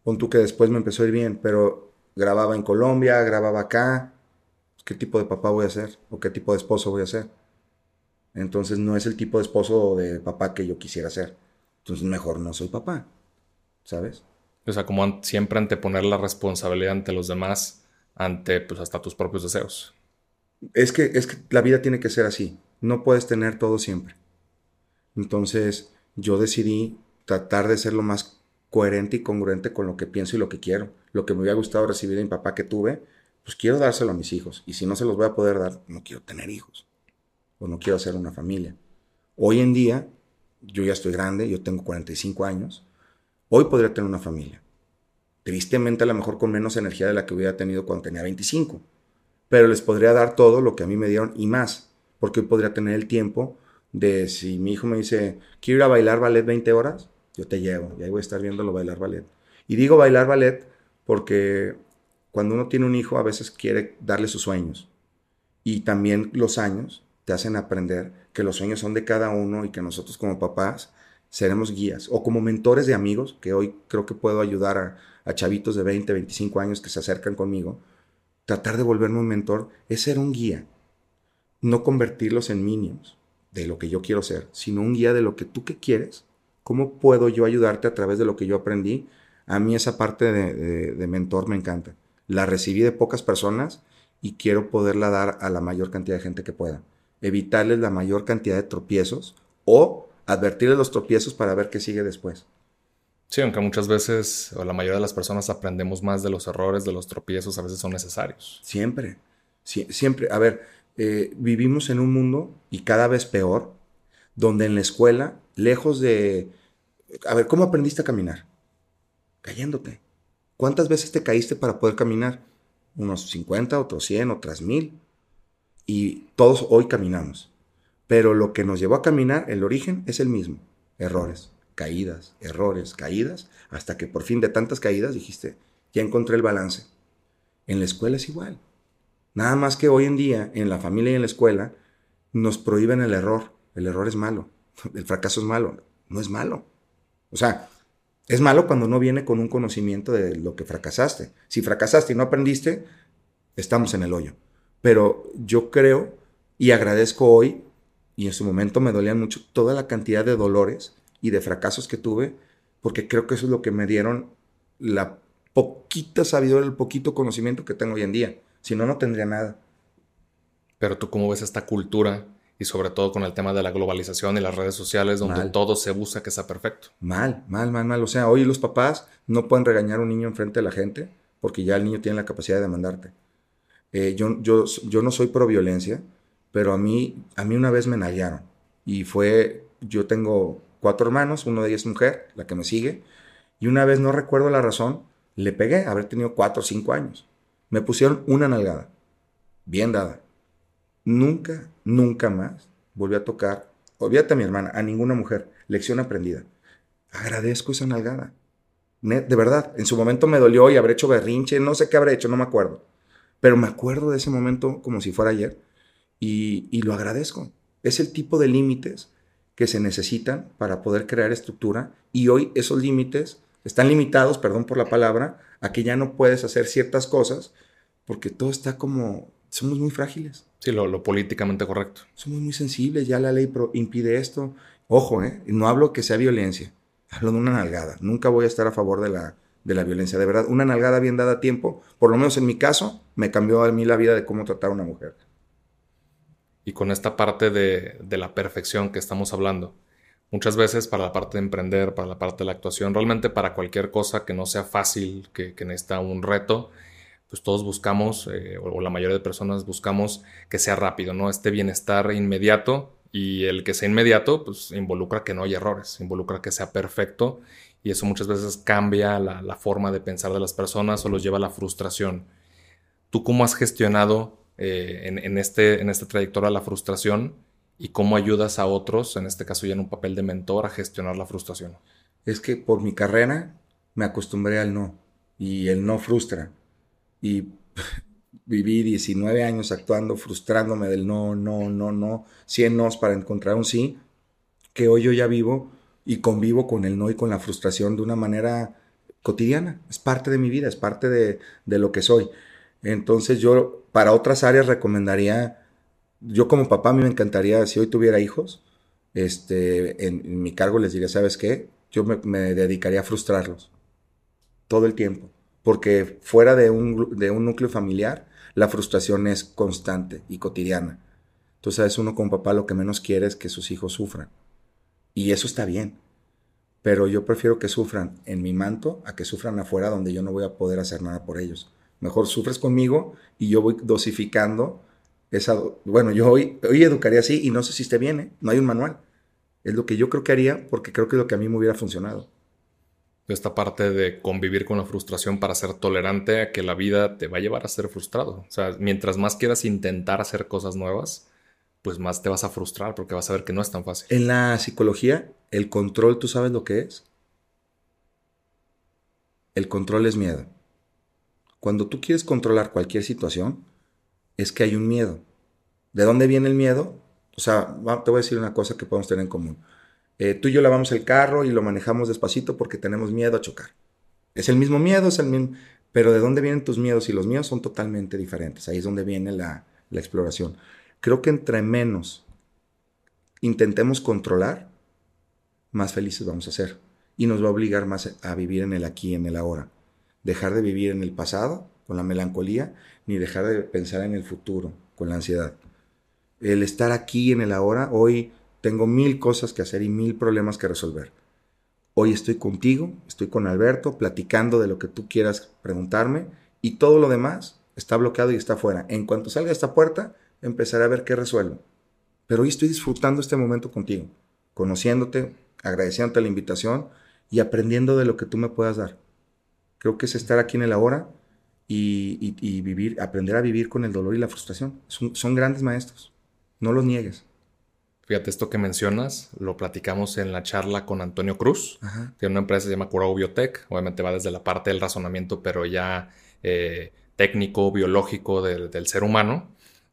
[0.04, 4.12] Pon tú que después me empezó a ir bien, pero grababa en Colombia, grababa acá.
[4.84, 5.98] ¿Qué tipo de papá voy a ser?
[6.10, 7.28] ¿O qué tipo de esposo voy a ser?
[8.34, 11.36] Entonces no es el tipo de esposo o de papá que yo quisiera ser.
[11.78, 13.06] Entonces mejor no soy papá.
[13.84, 14.22] ¿Sabes?
[14.66, 19.42] O sea, como siempre anteponer la responsabilidad ante los demás, ante pues hasta tus propios
[19.42, 19.94] deseos.
[20.74, 22.58] Es que, es que la vida tiene que ser así.
[22.80, 24.14] No puedes tener todo siempre.
[25.16, 28.40] Entonces yo decidí tratar de ser lo más
[28.70, 30.90] coherente y congruente con lo que pienso y lo que quiero.
[31.12, 33.02] Lo que me hubiera gustado recibir de mi papá que tuve,
[33.42, 34.62] pues quiero dárselo a mis hijos.
[34.66, 36.86] Y si no se los voy a poder dar, no quiero tener hijos.
[37.60, 38.74] O no quiero hacer una familia.
[39.36, 40.08] Hoy en día,
[40.60, 42.84] yo ya estoy grande, yo tengo 45 años.
[43.48, 44.60] Hoy podría tener una familia.
[45.44, 48.80] Tristemente, a lo mejor con menos energía de la que hubiera tenido cuando tenía 25.
[49.48, 51.90] Pero les podría dar todo lo que a mí me dieron y más.
[52.18, 53.56] Porque hoy podría tener el tiempo
[53.92, 57.60] de si mi hijo me dice, quiero ir a bailar ballet 20 horas, yo te
[57.60, 59.24] llevo y ahí voy a estar viéndolo bailar ballet.
[59.66, 60.66] Y digo bailar ballet
[61.04, 61.76] porque
[62.30, 64.88] cuando uno tiene un hijo a veces quiere darle sus sueños.
[65.64, 69.68] Y también los años te hacen aprender que los sueños son de cada uno y
[69.68, 70.92] que nosotros como papás
[71.28, 75.76] seremos guías o como mentores de amigos, que hoy creo que puedo ayudar a, chavitos
[75.76, 77.78] de 20, 25 años que se acercan conmigo.
[78.46, 80.66] Tratar de volverme un mentor es ser un guía,
[81.60, 83.16] no convertirlos en minions
[83.52, 86.24] de lo que yo quiero ser, sino un guía de lo que tú que quieres.
[86.64, 89.08] ¿Cómo puedo yo ayudarte a través de lo que yo aprendí?
[89.46, 91.94] A mí esa parte de, mentor me encanta.
[92.26, 93.84] La recibí de pocas personas
[94.20, 96.82] y quiero poderla dar a la mayor cantidad de gente que pueda.
[97.20, 102.46] Evitarles la mayor cantidad de tropiezos o advertirles los tropiezos para ver qué sigue después.
[103.28, 106.84] Sí, aunque muchas veces, o la mayoría de las personas aprendemos más de los errores,
[106.84, 108.60] de los tropiezos, a veces son necesarios.
[108.64, 109.18] Siempre,
[109.62, 110.28] siempre.
[110.32, 113.72] A ver, eh, vivimos en un mundo, y cada vez peor,
[114.34, 116.48] donde en la escuela, lejos de...
[117.24, 118.46] A ver, ¿cómo aprendiste a caminar?
[119.42, 120.00] Cayéndote.
[120.56, 122.40] ¿Cuántas veces te caíste para poder caminar?
[122.96, 124.98] Unos 50, otros 100, otras 1000.
[125.92, 127.50] Y todos hoy caminamos.
[128.06, 130.60] Pero lo que nos llevó a caminar, el origen es el mismo.
[130.98, 135.56] Errores, caídas, errores, caídas, hasta que por fin de tantas caídas dijiste,
[135.92, 136.84] ya encontré el balance.
[137.66, 138.60] En la escuela es igual.
[139.34, 141.72] Nada más que hoy en día, en la familia y en la escuela,
[142.32, 143.50] nos prohíben el error.
[143.74, 144.48] El error es malo.
[144.94, 145.82] El fracaso es malo.
[146.08, 146.66] No es malo.
[147.32, 147.68] O sea,
[148.28, 151.32] es malo cuando no viene con un conocimiento de lo que fracasaste.
[151.48, 152.86] Si fracasaste y no aprendiste,
[153.56, 154.34] estamos en el hoyo.
[154.80, 156.14] Pero yo creo
[156.58, 157.62] y agradezco hoy,
[158.16, 161.88] y en su momento me dolían mucho, toda la cantidad de dolores y de fracasos
[161.88, 162.34] que tuve,
[162.80, 164.30] porque creo que eso es lo que me dieron
[164.78, 165.18] la
[165.52, 168.38] poquita sabiduría, el poquito conocimiento que tengo hoy en día.
[168.60, 169.58] Si no, no tendría nada.
[170.78, 172.26] Pero tú cómo ves esta cultura
[172.58, 175.76] y sobre todo con el tema de la globalización y las redes sociales donde todo
[175.76, 176.88] se busca que sea perfecto.
[177.00, 178.02] Mal, mal, mal, mal.
[178.02, 181.08] O sea, hoy los papás no pueden regañar a un niño enfrente de la gente
[181.40, 183.12] porque ya el niño tiene la capacidad de demandarte.
[183.92, 186.00] Eh, yo, no soy pro violencia,
[186.52, 188.42] pero a mí, una vez me nalgaron
[188.84, 193.02] y fue, yo tengo cuatro hermanos, uno de ellos es mujer, la que me sigue,
[193.58, 195.02] y una vez no recuerdo la razón,
[195.36, 197.28] le pegué, haber tenido cuatro o cinco años.
[197.68, 198.90] Me pusieron una nalgada,
[199.64, 200.20] bien dada.
[201.04, 205.50] Nunca, nunca más volví a tocar, olvídate a mi hermana, a ninguna mujer.
[205.68, 206.44] Lección aprendida.
[207.12, 208.32] Agradezco esa nalgada.
[209.02, 212.12] De verdad, en su momento me dolió y habré hecho berrinche, no sé qué habré
[212.12, 212.84] hecho, no me acuerdo.
[213.40, 215.58] Pero me acuerdo de ese momento como si fuera ayer
[216.18, 217.50] y, y lo agradezco.
[217.82, 219.10] Es el tipo de límites
[219.54, 224.78] que se necesitan para poder crear estructura y hoy esos límites están limitados, perdón por
[224.78, 227.52] la palabra, a que ya no puedes hacer ciertas cosas
[228.06, 230.46] porque todo está como, somos muy frágiles.
[230.58, 232.02] Sí, lo, políticamente correcto.
[232.14, 234.54] Somos muy sensibles, ya la ley impide esto.
[234.88, 235.42] Ojo, ¿eh?
[235.46, 236.72] no hablo que sea violencia,
[237.10, 237.96] hablo de una nalgada.
[238.00, 239.36] Nunca voy a estar a favor de la,
[239.70, 240.18] de la violencia.
[240.18, 243.30] De verdad, una nalgada bien dada a tiempo, por lo menos en mi caso, me
[243.30, 245.16] cambió a mí la vida de cómo tratar a una mujer.
[246.64, 249.74] Y con esta parte de, de la perfección que estamos hablando,
[250.32, 253.54] Muchas veces para la parte de emprender, para la parte de la actuación, realmente para
[253.54, 256.70] cualquier cosa que no sea fácil, que, que necesita un reto,
[257.28, 261.30] pues todos buscamos, eh, o la mayoría de personas buscamos que sea rápido, ¿no?
[261.30, 266.40] Este bienestar inmediato y el que sea inmediato, pues involucra que no haya errores, involucra
[266.40, 267.40] que sea perfecto
[267.82, 271.38] y eso muchas veces cambia la, forma de pensar de las personas o los lleva
[271.38, 272.26] a la frustración.
[273.08, 277.34] ¿Tú cómo has gestionado eh, en, este, en esta trayectoria la frustración
[277.78, 280.70] y cómo ayudas a otros, en este caso ya en un papel de mentor, a
[280.70, 281.76] gestionar la frustración?
[282.26, 283.58] Es que por mi carrera
[283.94, 284.98] me acostumbré al no
[285.38, 286.52] y el no frustra.
[287.22, 287.44] Y
[288.44, 293.64] viví 19 años actuando, frustrándome del no, no, no, no, 100 nos para encontrar un
[293.64, 293.98] sí,
[294.74, 295.72] que hoy yo ya vivo
[296.04, 298.76] y convivo con el no y con la frustración de una manera
[299.22, 299.80] cotidiana.
[299.88, 302.30] Es parte de mi vida, es parte de, lo que soy.
[302.82, 305.66] Entonces yo para otras áreas recomendaría,
[306.20, 308.62] yo como papá a mí me encantaría, si hoy tuviera hijos,
[309.14, 311.68] este, en, mi cargo les diría, ¿sabes qué?
[311.90, 313.70] Yo me, me, dedicaría a frustrarlos
[314.68, 315.30] todo el tiempo,
[315.62, 321.00] porque fuera de un, de un núcleo familiar, la frustración es constante y cotidiana.
[321.56, 324.30] Entonces, es uno como papá lo que menos quiere es que sus hijos sufran.
[325.14, 325.98] Y eso está bien.
[326.82, 330.32] Pero yo prefiero que sufran en mi manto a que sufran afuera donde yo no
[330.32, 331.70] voy a poder hacer nada por ellos.
[332.00, 334.80] Mejor sufres conmigo y yo voy dosificando
[335.30, 335.60] esa...
[335.84, 338.32] Bueno, yo hoy, hoy educaría así y no sé si esté bien, ¿eh?
[338.40, 338.98] no hay un manual.
[339.62, 341.48] Es lo que yo creo que haría porque creo que es lo que a mí
[341.48, 342.28] me hubiera funcionado.
[343.28, 347.28] Esta parte de convivir con la frustración para ser tolerante a que la vida te
[347.28, 348.44] va a llevar a ser frustrado.
[348.48, 351.29] O sea, mientras más quieras intentar hacer cosas nuevas,
[351.82, 354.06] pues más te vas a frustrar porque vas a ver que no es tan fácil.
[354.10, 357.04] En la psicología, el control, ¿tú sabes lo que es?
[359.54, 360.46] El control es miedo.
[361.58, 363.64] Cuando tú quieres controlar cualquier situación,
[364.36, 365.20] es que hay un miedo.
[365.92, 366.98] ¿De dónde viene el miedo?
[367.36, 369.58] O sea, te voy a decir una cosa que podemos tener en común.
[370.18, 373.40] Eh, tú y yo lavamos el carro y lo manejamos despacito porque tenemos miedo a
[373.40, 373.70] chocar.
[374.34, 375.56] Es el mismo miedo, es el mismo...
[375.92, 377.08] Pero ¿de dónde vienen tus miedos?
[377.08, 378.68] Y los míos son totalmente diferentes.
[378.68, 380.56] Ahí es donde viene la, la exploración.
[381.00, 382.26] Creo que entre menos
[383.40, 384.70] intentemos controlar,
[385.72, 386.78] más felices vamos a ser.
[387.16, 389.68] Y nos va a obligar más a vivir en el aquí en el ahora.
[390.22, 392.74] Dejar de vivir en el pasado con la melancolía,
[393.06, 395.54] ni dejar de pensar en el futuro con la ansiedad.
[396.40, 400.58] El estar aquí en el ahora, hoy tengo mil cosas que hacer y mil problemas
[400.58, 401.12] que resolver.
[401.94, 406.26] Hoy estoy contigo, estoy con Alberto, platicando de lo que tú quieras preguntarme
[406.62, 408.86] y todo lo demás está bloqueado y está fuera.
[408.88, 411.62] En cuanto salga esta puerta, empezaré a ver qué resuelvo.
[412.26, 414.06] Pero hoy estoy disfrutando este momento contigo,
[414.54, 416.88] conociéndote, agradeciéndote la invitación
[417.28, 418.98] y aprendiendo de lo que tú me puedas dar.
[419.78, 421.08] Creo que es estar aquí en el ahora
[421.66, 424.80] y, vivir, aprender a vivir con el dolor y la frustración.
[424.88, 426.12] Son, grandes maestros.
[426.58, 427.24] No los niegues.
[428.06, 431.78] Fíjate, esto que mencionas, lo platicamos en la charla con Antonio Cruz,
[432.18, 433.66] que una empresa se llama Curao Biotech.
[433.68, 436.10] Obviamente va desde la parte del razonamiento, pero ya
[436.42, 439.48] eh, técnico, biológico del ser humano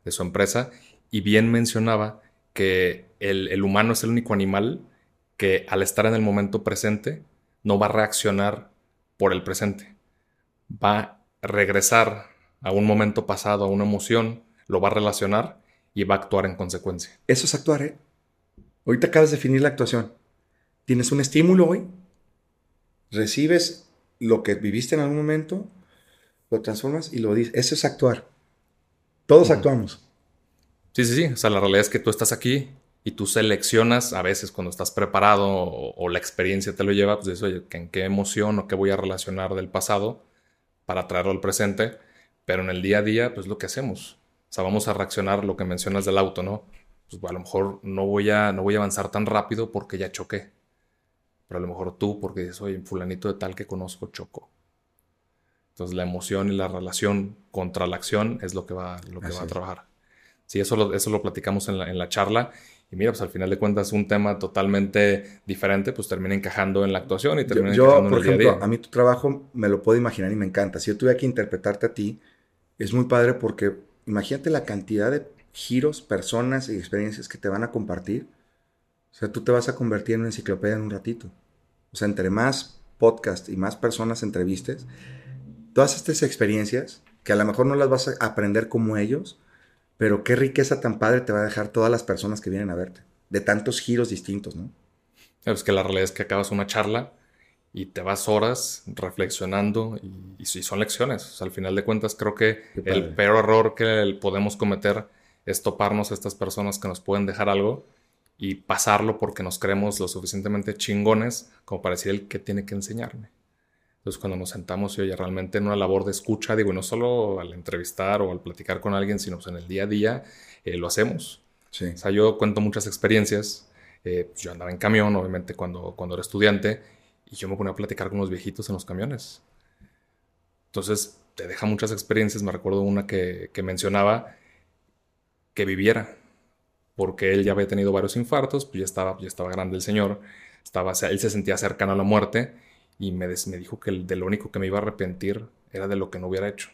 [0.07, 0.71] de su empresa
[1.11, 2.21] y bien mencionaba
[2.53, 4.81] que el, humano es el único animal
[5.35, 7.23] que al estar en el momento presente
[7.63, 8.71] no va a reaccionar
[9.17, 9.95] por el presente.
[10.71, 12.27] Va a regresar
[12.61, 15.61] a un momento pasado, a una emoción, lo va a relacionar
[15.93, 17.11] y va a actuar en consecuencia.
[17.27, 17.97] Eso es actuar, ¿eh?
[18.85, 20.13] Ahorita acabas de definir la actuación.
[20.85, 21.85] Tienes un estímulo hoy,
[23.11, 23.89] recibes
[24.19, 25.67] lo que viviste en algún momento,
[26.49, 27.53] lo transformas y lo dices.
[27.55, 28.36] Eso es actuar.
[29.27, 29.99] Todos actuamos.
[30.93, 31.25] Sí, sí, sí.
[31.25, 32.69] O sea, la realidad es que tú estás aquí
[33.03, 37.27] y tú seleccionas a veces cuando estás preparado o, la experiencia te lo lleva, pues
[37.27, 40.23] eso, en qué emoción o qué voy a relacionar del pasado
[40.85, 41.97] para traerlo al presente.
[42.45, 44.17] Pero en el día a día, pues lo que hacemos.
[44.49, 46.63] O sea, vamos a reaccionar lo que mencionas del auto, ¿no?
[47.09, 50.11] Pues a lo mejor no voy a, no voy a avanzar tan rápido porque ya
[50.11, 50.51] choqué.
[51.47, 54.49] Pero a lo mejor tú, porque dices, oye, fulanito de tal que conozco, chocó.
[55.77, 59.29] Entonces la emoción y la relación contra la acción es lo que va, lo que
[59.29, 59.85] va a trabajar.
[60.47, 62.49] Sí, eso lo, eso lo platicamos en la, en la charla.
[62.89, 66.93] Y mira, pues al final de cuentas un tema totalmente diferente, pues termina encajando en
[66.93, 69.51] la actuación y termina yo, encajando por en el ejemplo, día a mí tu trabajo
[69.53, 70.79] me lo puedo imaginar y me encanta.
[70.79, 72.19] Si yo tuviera que interpretarte a ti,
[72.79, 73.75] es muy padre porque
[74.07, 78.25] imagínate la cantidad de giros, personas y experiencias que te van a compartir.
[79.11, 81.27] O sea, tú te vas a convertir en una enciclopedia en un ratito.
[81.93, 84.87] O sea, entre más podcast y más personas entrevistes,
[85.77, 89.37] todas estas experiencias, que a lo mejor no las vas a aprender como ellos,
[89.97, 92.75] pero qué riqueza tan padre te va a dejar todas las personas que vienen a
[92.75, 94.71] verte, de tantos giros distintos, ¿no?
[95.45, 97.13] Es que la realidad es que acabas una charla
[97.73, 101.39] y te vas horas reflexionando y, son lecciones.
[101.43, 105.05] al final de cuentas, creo que el peor error que podemos cometer
[105.45, 107.85] es toparnos a estas personas que nos pueden dejar algo
[108.39, 112.73] y pasarlo porque nos creemos lo suficientemente chingones como para decir el que tiene que
[112.73, 113.29] enseñarme.
[114.07, 117.41] Entonces, cuando nos sentamos y oye, realmente en una labor de escucha, digo, no solo
[117.41, 120.23] al entrevistar o al platicar con alguien, sino pues, en el día a día,
[120.63, 121.41] eh, lo hacemos.
[121.71, 121.87] Sí.
[121.87, 123.69] O sea, yo cuento muchas experiencias.
[124.05, 126.81] Eh, pues, yo andaba en camión, obviamente, cuando, cuando era estudiante,
[127.25, 129.41] Y yo me ponía a platicar con los viejitos en los camiones.
[130.67, 132.43] Entonces, te deja muchas experiencias.
[132.43, 134.37] Me recuerdo una que, que mencionaba
[135.53, 136.15] que viviera,
[136.95, 140.21] porque él ya había tenido varios infartos, pues ya estaba, ya estaba grande el señor,
[140.63, 142.53] estaba, él se sentía cercano a la muerte
[142.99, 145.95] y me, me dijo que de lo único que me iba a arrepentir era de
[145.95, 146.69] lo que no hubiera hecho.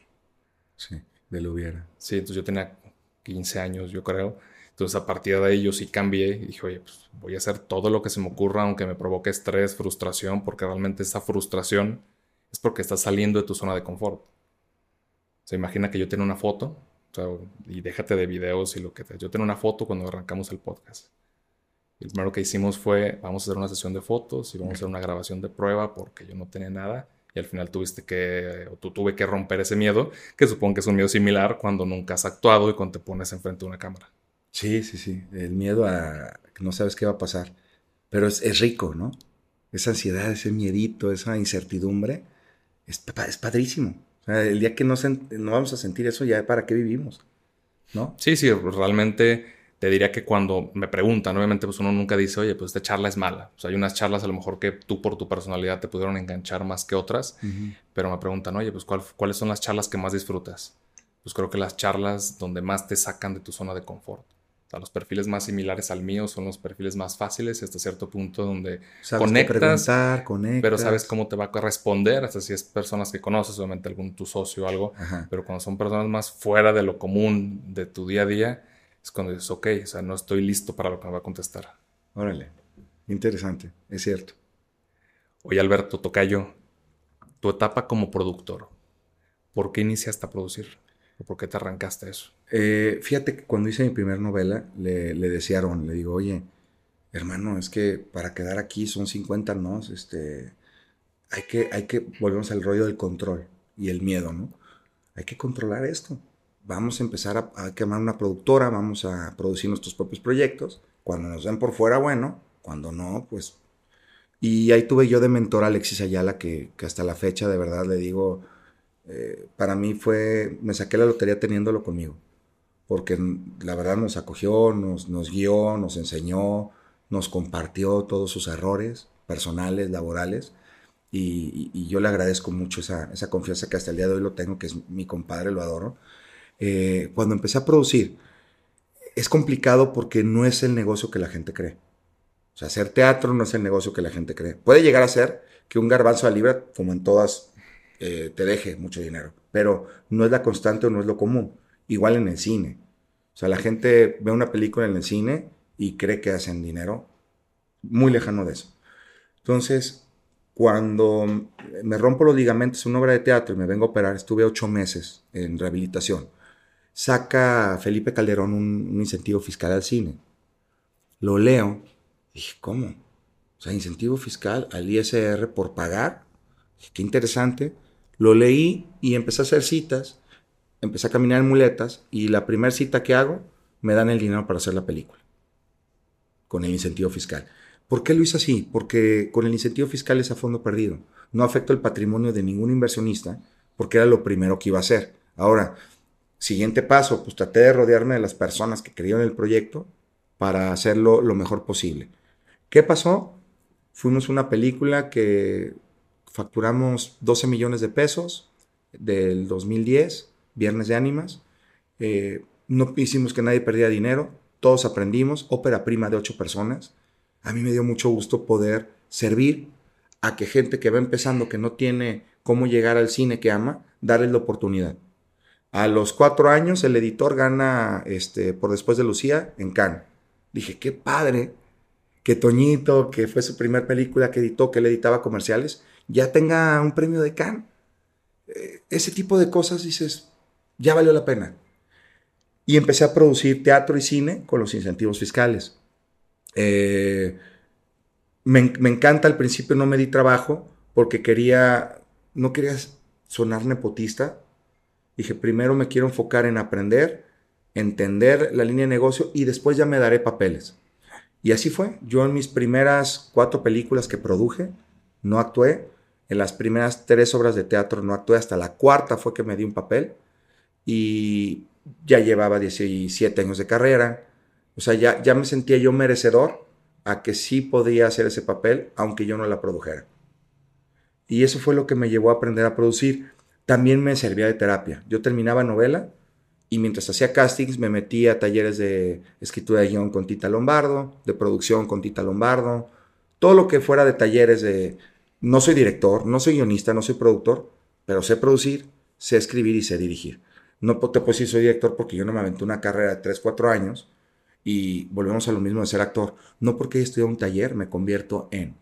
[0.78, 1.88] Sí, de lo hubiera.
[1.97, 2.78] Sí, entonces yo tenía
[3.24, 4.38] 15 años, yo creo.
[4.71, 7.59] Entonces a partir de ahí yo sí cambié y dije, oye, pues voy a hacer
[7.59, 12.01] todo lo que se me ocurra, aunque me provoque estrés, frustración, porque realmente esa frustración
[12.51, 14.21] es porque estás saliendo de tu zona de confort.
[15.45, 16.76] Se imagina que yo tengo una foto,
[17.65, 19.17] y déjate de videos y lo que te...
[19.17, 21.07] Yo tengo una foto cuando arrancamos el podcast.
[21.99, 24.73] Y lo primero que hicimos fue, vamos a hacer una sesión de fotos y vamos
[24.73, 27.07] a hacer una grabación de prueba porque yo no tenía nada.
[27.35, 30.79] Y al final tuviste que, o tú tuve que romper ese miedo, que supongo que
[30.81, 33.79] es un miedo similar cuando nunca has actuado y cuando te pones enfrente de una
[33.79, 34.11] cámara.
[34.51, 35.23] Sí, sí, sí.
[35.31, 37.53] El miedo a que no sabes qué va a pasar.
[38.09, 39.11] Pero es, rico, ¿no?
[39.71, 42.23] Esa ansiedad, ese miedito, esa incertidumbre,
[42.85, 43.95] es, es padrísimo.
[44.21, 44.93] O sea, el día que no,
[45.31, 47.21] no vamos a sentir eso, ya para qué vivimos,
[47.93, 48.15] ¿no?
[48.19, 49.47] Sí, sí, realmente
[49.84, 53.09] te diría que cuando me preguntan, obviamente pues uno nunca dice, oye, pues esta charla
[53.09, 53.51] es mala.
[53.53, 56.15] O sea, hay unas charlas a lo mejor que tú por tu personalidad te pudieron
[56.15, 57.38] enganchar más que otras,
[57.91, 60.77] pero me preguntan, oye, pues ¿cuáles son las charlas que más disfrutas?
[61.21, 64.23] Pues creo que las charlas donde más te sacan de tu zona de confort.
[64.71, 68.79] Los perfiles más similares al mío son los perfiles más fáciles hasta cierto punto donde
[69.17, 69.89] conectas,
[70.61, 74.15] pero sabes cómo te va a responder, hasta si es personas que conoces, obviamente algún
[74.15, 74.93] tu socio o algo,
[75.29, 78.63] pero cuando son personas más fuera de lo común de tu día a día,
[79.03, 81.23] es cuando dices, ok, o sea, no estoy listo para lo que me va a
[81.23, 81.75] contestar.
[82.13, 82.49] Órale,
[83.07, 84.33] interesante, es cierto.
[85.43, 86.53] Oye, Alberto Tocayo,
[87.39, 88.69] tu etapa como productor,
[89.53, 90.81] ¿por qué iniciaste a producir?
[91.25, 92.31] por qué te arrancaste eso?
[92.51, 96.43] Eh, fíjate que cuando hice mi primera novela, le, le decía le digo, oye,
[97.13, 100.51] hermano, es que para quedar aquí son 50 no, este,
[101.31, 103.47] hay que, hay que, volvemos al rollo del control
[103.77, 104.53] y el miedo, ¿no?
[105.15, 106.19] Hay que controlar esto.
[106.66, 110.82] Vamos a empezar a, quemar una productora, vamos a producir nuestros propios proyectos.
[111.03, 113.55] Cuando nos den por fuera, bueno, cuando no, pues...
[114.39, 117.86] Y ahí tuve yo de mentor a Alexis Ayala, que, hasta la fecha de verdad
[117.86, 118.41] le digo,
[119.07, 122.16] eh, para mí fue, me saqué la lotería teniéndolo conmigo,
[122.88, 123.18] porque
[123.61, 126.72] la verdad nos acogió, nos, nos guió, nos enseñó,
[127.09, 130.53] nos compartió todos sus errores personales, laborales,
[131.14, 134.34] y, yo le agradezco mucho esa, esa, confianza que hasta el día de hoy lo
[134.34, 135.95] tengo, que es mi compadre, lo adoro.
[136.59, 138.17] Eh, cuando empecé a producir,
[139.15, 141.77] es complicado porque no es el negocio que la gente cree.
[142.53, 144.55] O sea, hacer teatro no es el negocio que la gente cree.
[144.55, 147.51] Puede llegar a ser que un garbanzo a libra, como en todas
[147.99, 149.33] eh, te deje mucho dinero.
[149.51, 151.57] Pero no es la constante o no es lo común.
[151.87, 152.77] Igual en el cine.
[153.33, 157.07] O sea, la gente ve una película en el cine y cree que hacen dinero.
[157.81, 158.73] Muy lejano de eso.
[159.37, 160.07] Entonces,
[160.53, 161.49] cuando
[161.83, 164.43] me rompo los ligamentos en una obra de teatro y me vengo a operar, estuve
[164.45, 166.27] ocho meses en rehabilitación.
[166.93, 170.15] Saca Felipe Calderón un, incentivo fiscal al cine.
[171.19, 171.81] Lo leo.
[172.33, 172.87] Y dije, ¿cómo?
[172.87, 176.23] O sea, incentivo fiscal al ISR por pagar.
[176.93, 177.73] Qué interesante.
[178.17, 180.19] Lo leí y empecé a hacer citas,
[180.81, 183.41] empecé a caminar en muletas y la primera cita que hago
[183.81, 185.19] me dan el dinero para hacer la película,
[186.47, 187.47] con el incentivo fiscal.
[187.87, 188.67] ¿Por qué lo hice así?
[188.71, 190.99] Porque con el incentivo fiscal es a fondo perdido.
[191.31, 193.39] No afecta el patrimonio de ningún inversionista
[193.75, 195.13] porque era lo primero que iba a hacer.
[195.35, 195.75] Ahora,
[196.43, 199.87] siguiente paso, pues traté de rodearme de las personas que creían en el proyecto
[200.37, 202.09] para hacerlo lo mejor posible.
[202.69, 203.33] ¿Qué pasó?
[203.93, 205.73] Fuimos una película que
[206.29, 208.51] facturamos 12 millones de pesos
[208.91, 211.41] del 2010, Viernes de Ánimas.
[211.99, 216.93] Eh, no hicimos que nadie perdiera dinero, todos aprendimos, ópera prima de ocho personas.
[217.41, 219.69] A mí me dio mucho gusto poder servir
[220.19, 223.85] a que gente que va empezando, que no tiene cómo llegar al cine que ama,
[224.01, 224.97] darles la oportunidad.
[225.74, 230.03] A los cuatro años el editor gana este, por después de Lucía en Cannes.
[230.53, 231.55] Dije, qué padre
[232.21, 236.80] que Toñito, que fue su primera película que editó, que él editaba comerciales, ya tenga
[236.80, 237.63] un premio de Cannes.
[238.47, 240.30] Eh, ese tipo de cosas dices,
[240.78, 241.55] ya valió la pena.
[242.67, 245.78] Y empecé a producir teatro y cine con los incentivos fiscales.
[246.55, 247.38] Eh,
[248.43, 252.01] me, encanta, al principio no me di trabajo porque quería,
[252.36, 252.76] no quería
[253.28, 254.39] sonar nepotista.
[255.18, 257.26] Dije, primero me quiero enfocar en aprender,
[257.74, 260.76] entender la línea de negocio y después ya me daré papeles.
[261.41, 261.97] Y así fue.
[262.05, 264.72] Yo en mis primeras cuatro películas que produje,
[265.22, 265.89] no actué.
[266.30, 269.55] En las primeras tres obras de teatro no actué, hasta la cuarta fue que me
[269.55, 270.14] di un papel
[270.86, 271.66] y
[272.05, 274.26] ya llevaba 17 años de carrera.
[274.76, 276.66] O sea, ya, ya me sentía yo merecedor
[277.03, 280.05] a que sí podía hacer ese papel, aunque yo no la produjera.
[281.28, 283.32] Y eso fue lo que me llevó a aprender a producir.
[283.66, 285.03] También me servía de terapia.
[285.07, 286.09] Yo terminaba novela
[286.70, 291.16] y mientras hacía castings me metía a talleres de escritura de guion con Tita Lombardo,
[291.26, 292.89] de producción con Tita Lombardo,
[293.39, 294.97] todo lo que fuera de talleres de...
[295.39, 297.70] No soy director, no soy guionista, no soy productor,
[298.05, 298.86] pero sé producir,
[299.18, 300.41] sé escribir y sé dirigir.
[300.80, 303.39] No te puedo decir soy director porque yo no me aventé una carrera de 3,
[303.39, 304.09] 4 años
[304.64, 306.36] y volvemos a lo mismo de ser actor.
[306.59, 308.76] No porque estudiado un taller me convierto en.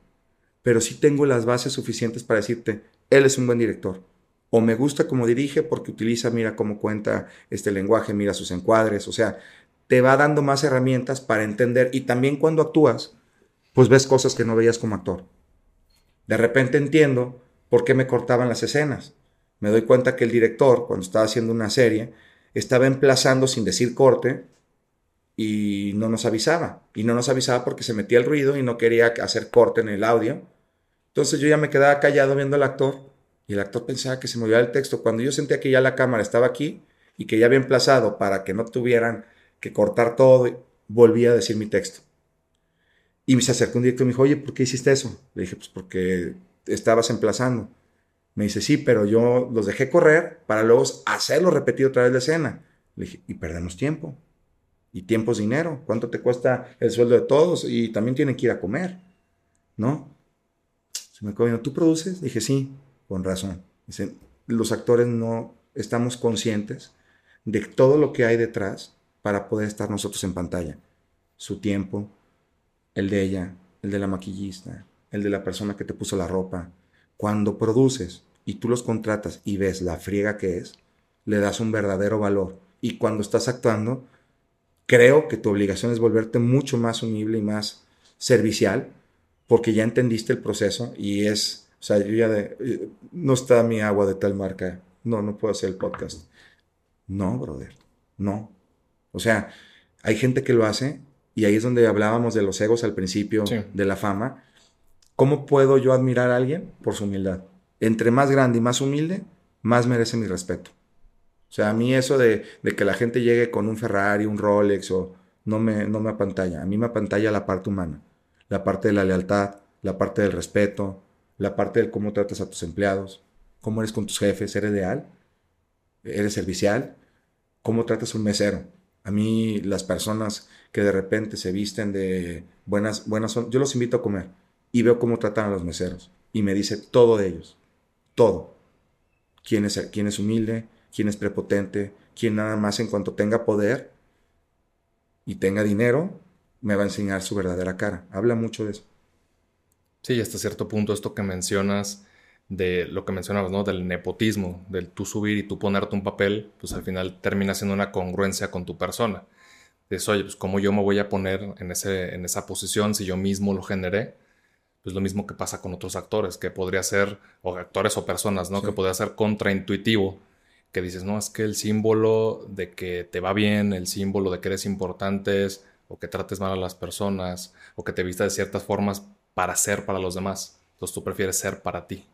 [0.64, 4.02] Pero sí tengo las bases suficientes para decirte, él es un buen director.
[4.54, 9.08] O me gusta cómo dirige porque utiliza, mira cómo cuenta este lenguaje, mira sus encuadres.
[9.08, 9.40] O sea,
[9.88, 11.90] te va dando más herramientas para entender.
[11.94, 13.16] Y también cuando actúas,
[13.74, 15.24] pues ves cosas que no veías como actor.
[16.28, 19.14] De repente entiendo por qué me cortaban las escenas.
[19.62, 22.14] Me doy cuenta que el director, cuando estaba haciendo una serie,
[22.54, 24.46] estaba emplazando sin decir corte
[25.38, 26.84] y no nos avisaba.
[26.94, 29.88] Y no nos avisaba porque se metía el ruido y no quería hacer corte en
[29.88, 30.42] el audio.
[31.08, 33.11] Entonces yo ya me quedaba callado viendo al actor
[33.52, 35.04] y el actor pensaba que se movía el texto.
[35.04, 36.84] Cuando yo sentía que ya la cámara estaba aquí
[37.18, 39.26] y que ya había emplazado para que no tuvieran
[39.60, 42.00] que cortar todo, volví a decir mi texto.
[43.26, 45.22] Y me se acercó un director y me dijo, oye, ¿por qué hiciste eso?
[45.36, 46.36] Le dije, pues porque
[46.66, 47.70] estabas emplazando.
[48.36, 52.20] Me dice, sí, pero yo los dejé correr para luego hacerlo repetir otra vez la
[52.20, 52.66] escena.
[52.96, 54.18] Le dije, y perdemos tiempo.
[54.94, 55.84] Y tiempo es dinero.
[55.86, 57.66] ¿Cuánto te cuesta el sueldo de todos?
[57.68, 58.98] Y también tienen que ir a comer.
[59.76, 60.16] ¿No?
[60.94, 62.22] Se me quedó ¿tú produces?
[62.22, 62.72] Dije, sí,
[63.12, 63.62] con razón.
[63.88, 64.14] Dice,
[64.48, 66.94] los actores no estamos conscientes
[67.44, 70.78] de todo lo que hay detrás para poder estar nosotros en pantalla.
[71.36, 72.08] Su tiempo,
[72.96, 76.26] el de ella, el de la maquillista, el de la persona que te puso la
[76.26, 76.70] ropa.
[77.18, 80.76] Cuando produces y tú los contratas y ves la friega que es,
[81.26, 82.60] le das un verdadero valor.
[82.80, 84.06] Y cuando estás actuando,
[84.86, 87.84] creo que tu obligación es volverte mucho más humilde y más
[88.18, 88.88] servicial,
[89.48, 93.64] porque ya entendiste el proceso y es, o sea, yo ya de, eh, no está
[93.64, 96.30] mi agua de tal marca, no, no puedo hacer el podcast.
[97.08, 97.74] No, brother,
[98.20, 98.52] no.
[99.12, 99.50] O sea,
[100.04, 101.02] hay gente que lo hace
[101.34, 104.44] y ahí es donde hablábamos de los egos al principio, de la fama.
[105.16, 106.72] ¿Cómo puedo yo admirar a alguien?
[106.84, 107.46] Por su humildad.
[107.80, 109.24] Entre más grande y más humilde,
[109.64, 110.70] más merece mi respeto.
[111.50, 112.46] O sea, a mí eso de,
[112.78, 115.16] que la gente llegue con un Ferrari, un Rolex, o
[115.46, 116.62] no me, no me apantalla.
[116.62, 118.04] A mí me apantalla la parte humana,
[118.50, 121.02] la parte de la lealtad, la parte del respeto,
[121.42, 123.24] la parte de cómo tratas a tus empleados,
[123.62, 125.08] cómo eres con tus jefes, eres leal,
[126.04, 126.96] eres servicial,
[127.64, 128.64] cómo tratas a un mesero.
[129.04, 133.98] A mí las personas que de repente se visten de buenas, buenas yo los invito
[133.98, 134.28] a comer
[134.72, 137.58] y veo cómo tratan a los meseros y me dice todo de ellos,
[138.14, 138.54] todo.
[139.44, 143.90] Quién es, quién es humilde, quién es prepotente, quién nada más en cuanto tenga poder
[145.26, 146.20] y tenga dinero,
[146.62, 148.06] me va a enseñar su verdadera cara.
[148.12, 148.91] Habla mucho de eso.
[150.04, 152.06] Sí, hasta cierto punto esto que mencionas
[152.50, 153.64] de lo que mencionabas, ¿no?
[153.64, 157.74] Del nepotismo, del tú subir y tú ponerte un papel, pues al final termina siendo
[157.74, 159.24] una congruencia con tu persona.
[159.90, 163.06] Dices, oye, pues cómo yo me voy a poner en, ese, en esa posición si
[163.06, 164.16] yo mismo lo generé.
[164.84, 168.52] Pues lo mismo que pasa con otros actores, que podría ser, o actores o personas,
[168.52, 168.62] ¿no?
[168.64, 170.20] Que podría ser contraintuitivo
[170.72, 174.40] que dices, no, es que el símbolo de que te va bien, el símbolo de
[174.40, 175.48] que eres importante,
[175.88, 179.04] o que trates mal a las personas, o que te vistas de ciertas formas
[179.34, 180.60] para ser para los demás.
[180.74, 182.06] Entonces tú prefieres ser para ti.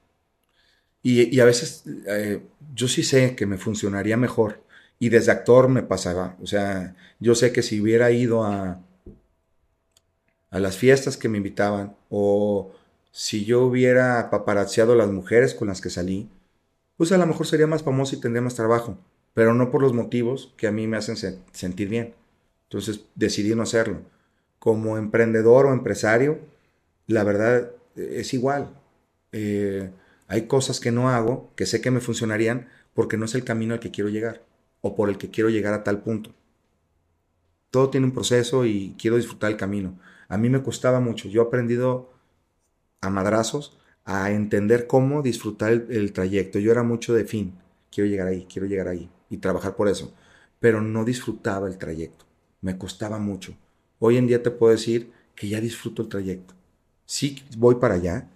[1.04, 2.42] Y, a veces eh,
[2.76, 4.62] yo sí sé que me funcionaría mejor.
[5.00, 6.36] Y desde actor me pasaba.
[6.42, 8.82] O sea, yo sé que si hubiera ido a,
[10.50, 12.72] a las fiestas que me invitaban, o
[13.12, 16.30] si yo hubiera paparazziado a las mujeres con las que salí,
[16.98, 18.98] pues a lo mejor sería más famoso y tendría más trabajo,
[19.34, 21.16] pero no por los motivos que a mí me hacen
[21.52, 22.16] sentir bien.
[22.64, 24.02] Entonces decidí no hacerlo.
[24.60, 26.40] Como emprendedor o empresario,
[27.08, 28.70] la verdad eh, es igual.
[29.32, 29.90] Eh,
[30.28, 33.74] hay cosas que no hago que sé que me funcionarían porque no es el camino
[33.74, 34.44] al que quiero llegar
[34.82, 36.34] o por el que quiero llegar a tal punto.
[37.72, 40.00] Todo tiene un proceso y quiero disfrutar el camino.
[40.30, 41.28] A mí me costaba mucho.
[41.30, 42.10] Yo he aprendido
[43.02, 46.60] a madrazos a entender cómo disfrutar el, trayecto.
[46.60, 47.54] Yo era mucho de fin,
[47.92, 50.14] quiero llegar ahí, quiero llegar ahí y trabajar por eso,
[50.60, 52.26] pero no disfrutaba el trayecto,
[52.62, 53.54] me costaba mucho.
[54.00, 56.57] Hoy en día te puedo decir que ya disfruto el trayecto.
[57.08, 58.30] Sí voy para allá,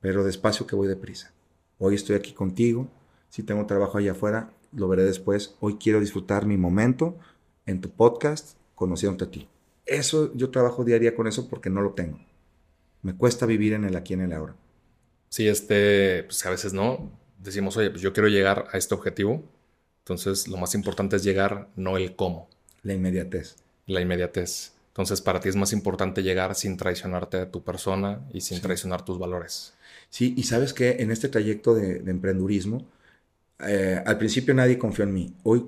[0.00, 1.32] pero despacio que voy deprisa.
[1.78, 2.86] Hoy estoy aquí contigo,
[3.28, 5.56] si tengo trabajo allá afuera, lo veré después.
[5.58, 7.18] Hoy quiero disfrutar mi momento
[7.66, 9.48] en tu podcast, conociéndote a ti.
[9.84, 12.20] Eso, yo trabajo día a día con eso porque no lo tengo.
[13.02, 14.54] Me cuesta vivir en el aquí en el ahora
[15.30, 19.42] sí, este, pues a veces no, decimos, oye, pues yo quiero llegar a este objetivo,
[20.00, 22.50] entonces lo más importante es llegar, no el cómo.
[22.82, 23.56] La inmediatez.
[23.86, 24.72] La inmediatez.
[24.90, 29.04] Entonces, para ti es más importante llegar sin traicionarte a tu persona y sin traicionar
[29.04, 29.74] tus valores.
[30.10, 32.84] Sí, y sabes que en este trayecto de, emprendurismo,
[33.60, 35.34] eh, al principio nadie confió en mí.
[35.44, 35.64] Hoy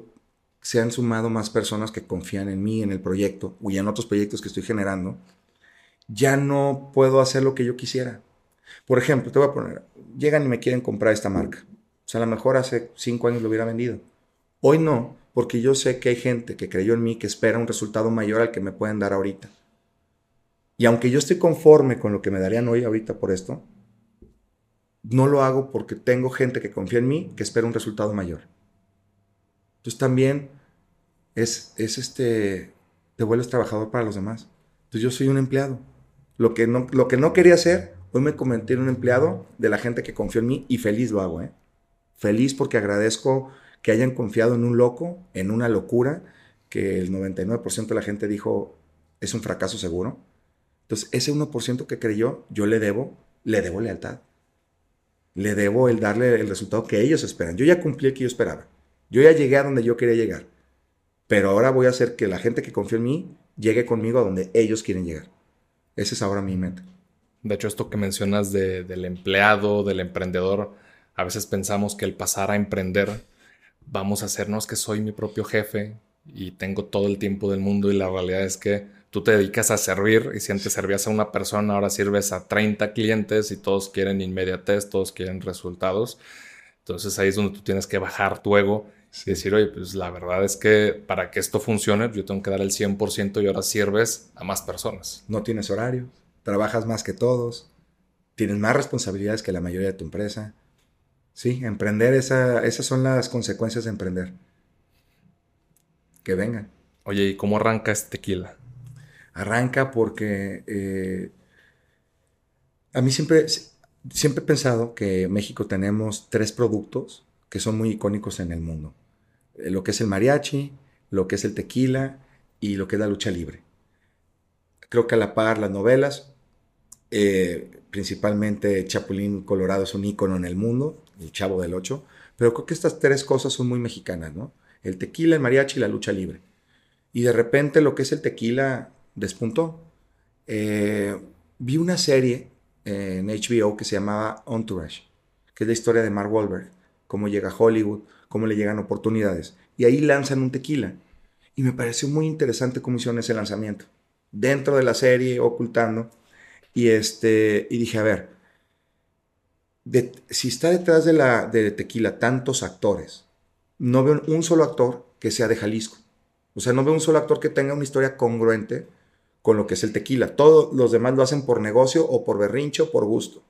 [0.61, 4.07] se han sumado más personas que confían en mí, en el proyecto y en otros
[4.07, 5.17] proyectos que estoy generando.
[6.09, 8.21] Ya no puedo hacer lo que yo quisiera.
[8.87, 9.83] Por ejemplo, te voy a poner,
[10.19, 11.65] llegan y me quieren comprar esta marca.
[12.05, 13.99] O sea, a lo mejor hace cinco años lo hubiera vendido.
[14.61, 17.67] Hoy no, porque yo sé que hay gente que creyó en mí que espera un
[17.67, 19.51] resultado mayor al que me pueden dar ahorita.
[20.77, 23.63] Y aunque yo estoy conforme con lo que me darían hoy ahorita por esto,
[25.03, 28.41] no lo hago porque tengo gente que confía en mí que espera un resultado mayor.
[29.79, 30.51] Entonces también
[31.35, 32.75] es, es este,
[33.17, 34.49] te vuelves trabajador para los demás.
[34.85, 35.81] Entonces yo soy un empleado.
[36.37, 39.69] Lo que no, lo que no quería hacer, hoy me convertí en un empleado de
[39.69, 41.53] la gente que confió en mí y feliz lo hago, ¿eh?
[42.17, 43.51] Feliz porque agradezco
[43.83, 46.23] que hayan confiado en un loco, en una locura,
[46.69, 48.79] que el 99% de la gente dijo
[49.21, 50.19] es un fracaso seguro.
[50.83, 54.21] Entonces, ese 1% que creyó, yo le debo, le debo lealtad.
[55.35, 57.57] Le debo el darle el resultado que ellos esperan.
[57.57, 58.67] Yo ya cumplí el que yo esperaba.
[59.11, 60.47] Yo ya llegué a donde yo quería llegar.
[61.27, 64.23] Pero ahora voy a hacer que la gente que confía en mí llegue conmigo a
[64.23, 65.31] donde ellos quieren llegar.
[65.97, 66.85] Ese es ahora mi meta.
[67.43, 70.75] De hecho, esto que mencionas del empleado, del emprendedor,
[71.15, 73.23] a veces pensamos que el pasar a emprender
[73.87, 77.91] vamos a hacernos que soy mi propio jefe y tengo todo el tiempo del mundo
[77.91, 81.11] y la realidad es que tú te dedicas a servir y si antes servías a
[81.11, 86.19] una persona, ahora sirves a 30 clientes y todos quieren inmediatez, todos quieren resultados.
[86.79, 88.87] Entonces ahí es donde tú tienes que bajar tu ego
[89.27, 92.51] y decir, oye, pues la verdad es que para que esto funcione yo tengo que
[92.51, 95.25] dar el 100% y ahora sirves a más personas.
[95.29, 96.09] No tienes horario,
[96.43, 97.71] trabajas más que todos,
[98.35, 100.55] tienes más responsabilidades que la mayoría de tu empresa
[101.35, 104.33] Sí, emprender, esa, esas son las consecuencias de emprender.
[106.23, 106.71] Que vengan.
[107.05, 108.57] Oye, ¿y cómo arranca este tequila?
[109.35, 111.33] Arranca porque eh,
[112.93, 117.91] a mí siempre, siempre he pensado que en México tenemos tres productos que son muy
[117.91, 118.95] icónicos en el mundo.
[119.55, 120.73] Eh, lo que es el mariachi,
[121.11, 122.19] lo que es el tequila
[122.61, 123.63] y lo que es la lucha libre.
[124.91, 126.33] Creo que a la par las novelas,
[127.11, 132.05] eh, principalmente Chapulín Colorado es un ícono en el mundo el Chavo del Ocho,
[132.37, 134.53] pero creo que estas tres cosas son muy mexicanas, ¿no?
[134.83, 136.41] El tequila, el mariachi y la lucha libre.
[137.13, 139.81] Y de repente lo que es el tequila despuntó.
[140.47, 141.17] Eh,
[141.59, 142.49] vi una serie
[142.85, 145.05] en HBO que se llamaba Entourage,
[145.55, 146.71] que es la historia de Mark Wahlberg,
[147.07, 149.57] cómo llega a Hollywood, cómo le llegan oportunidades.
[149.77, 150.95] Y ahí lanzan un tequila.
[151.55, 153.85] Y me pareció muy interesante cómo hicieron ese lanzamiento.
[154.31, 156.11] Dentro de la serie, ocultando.
[156.75, 158.31] Y, este, y dije, a ver,
[160.31, 163.25] si está detrás de la de tequila tantos actores,
[163.79, 165.99] no veo un solo actor que sea de Jalisco.
[166.55, 168.87] O sea, no veo un solo actor que tenga una historia congruente
[169.41, 170.37] con lo que es el tequila.
[170.37, 173.43] Todos los demás lo hacen por negocio o por berrincho por gusto.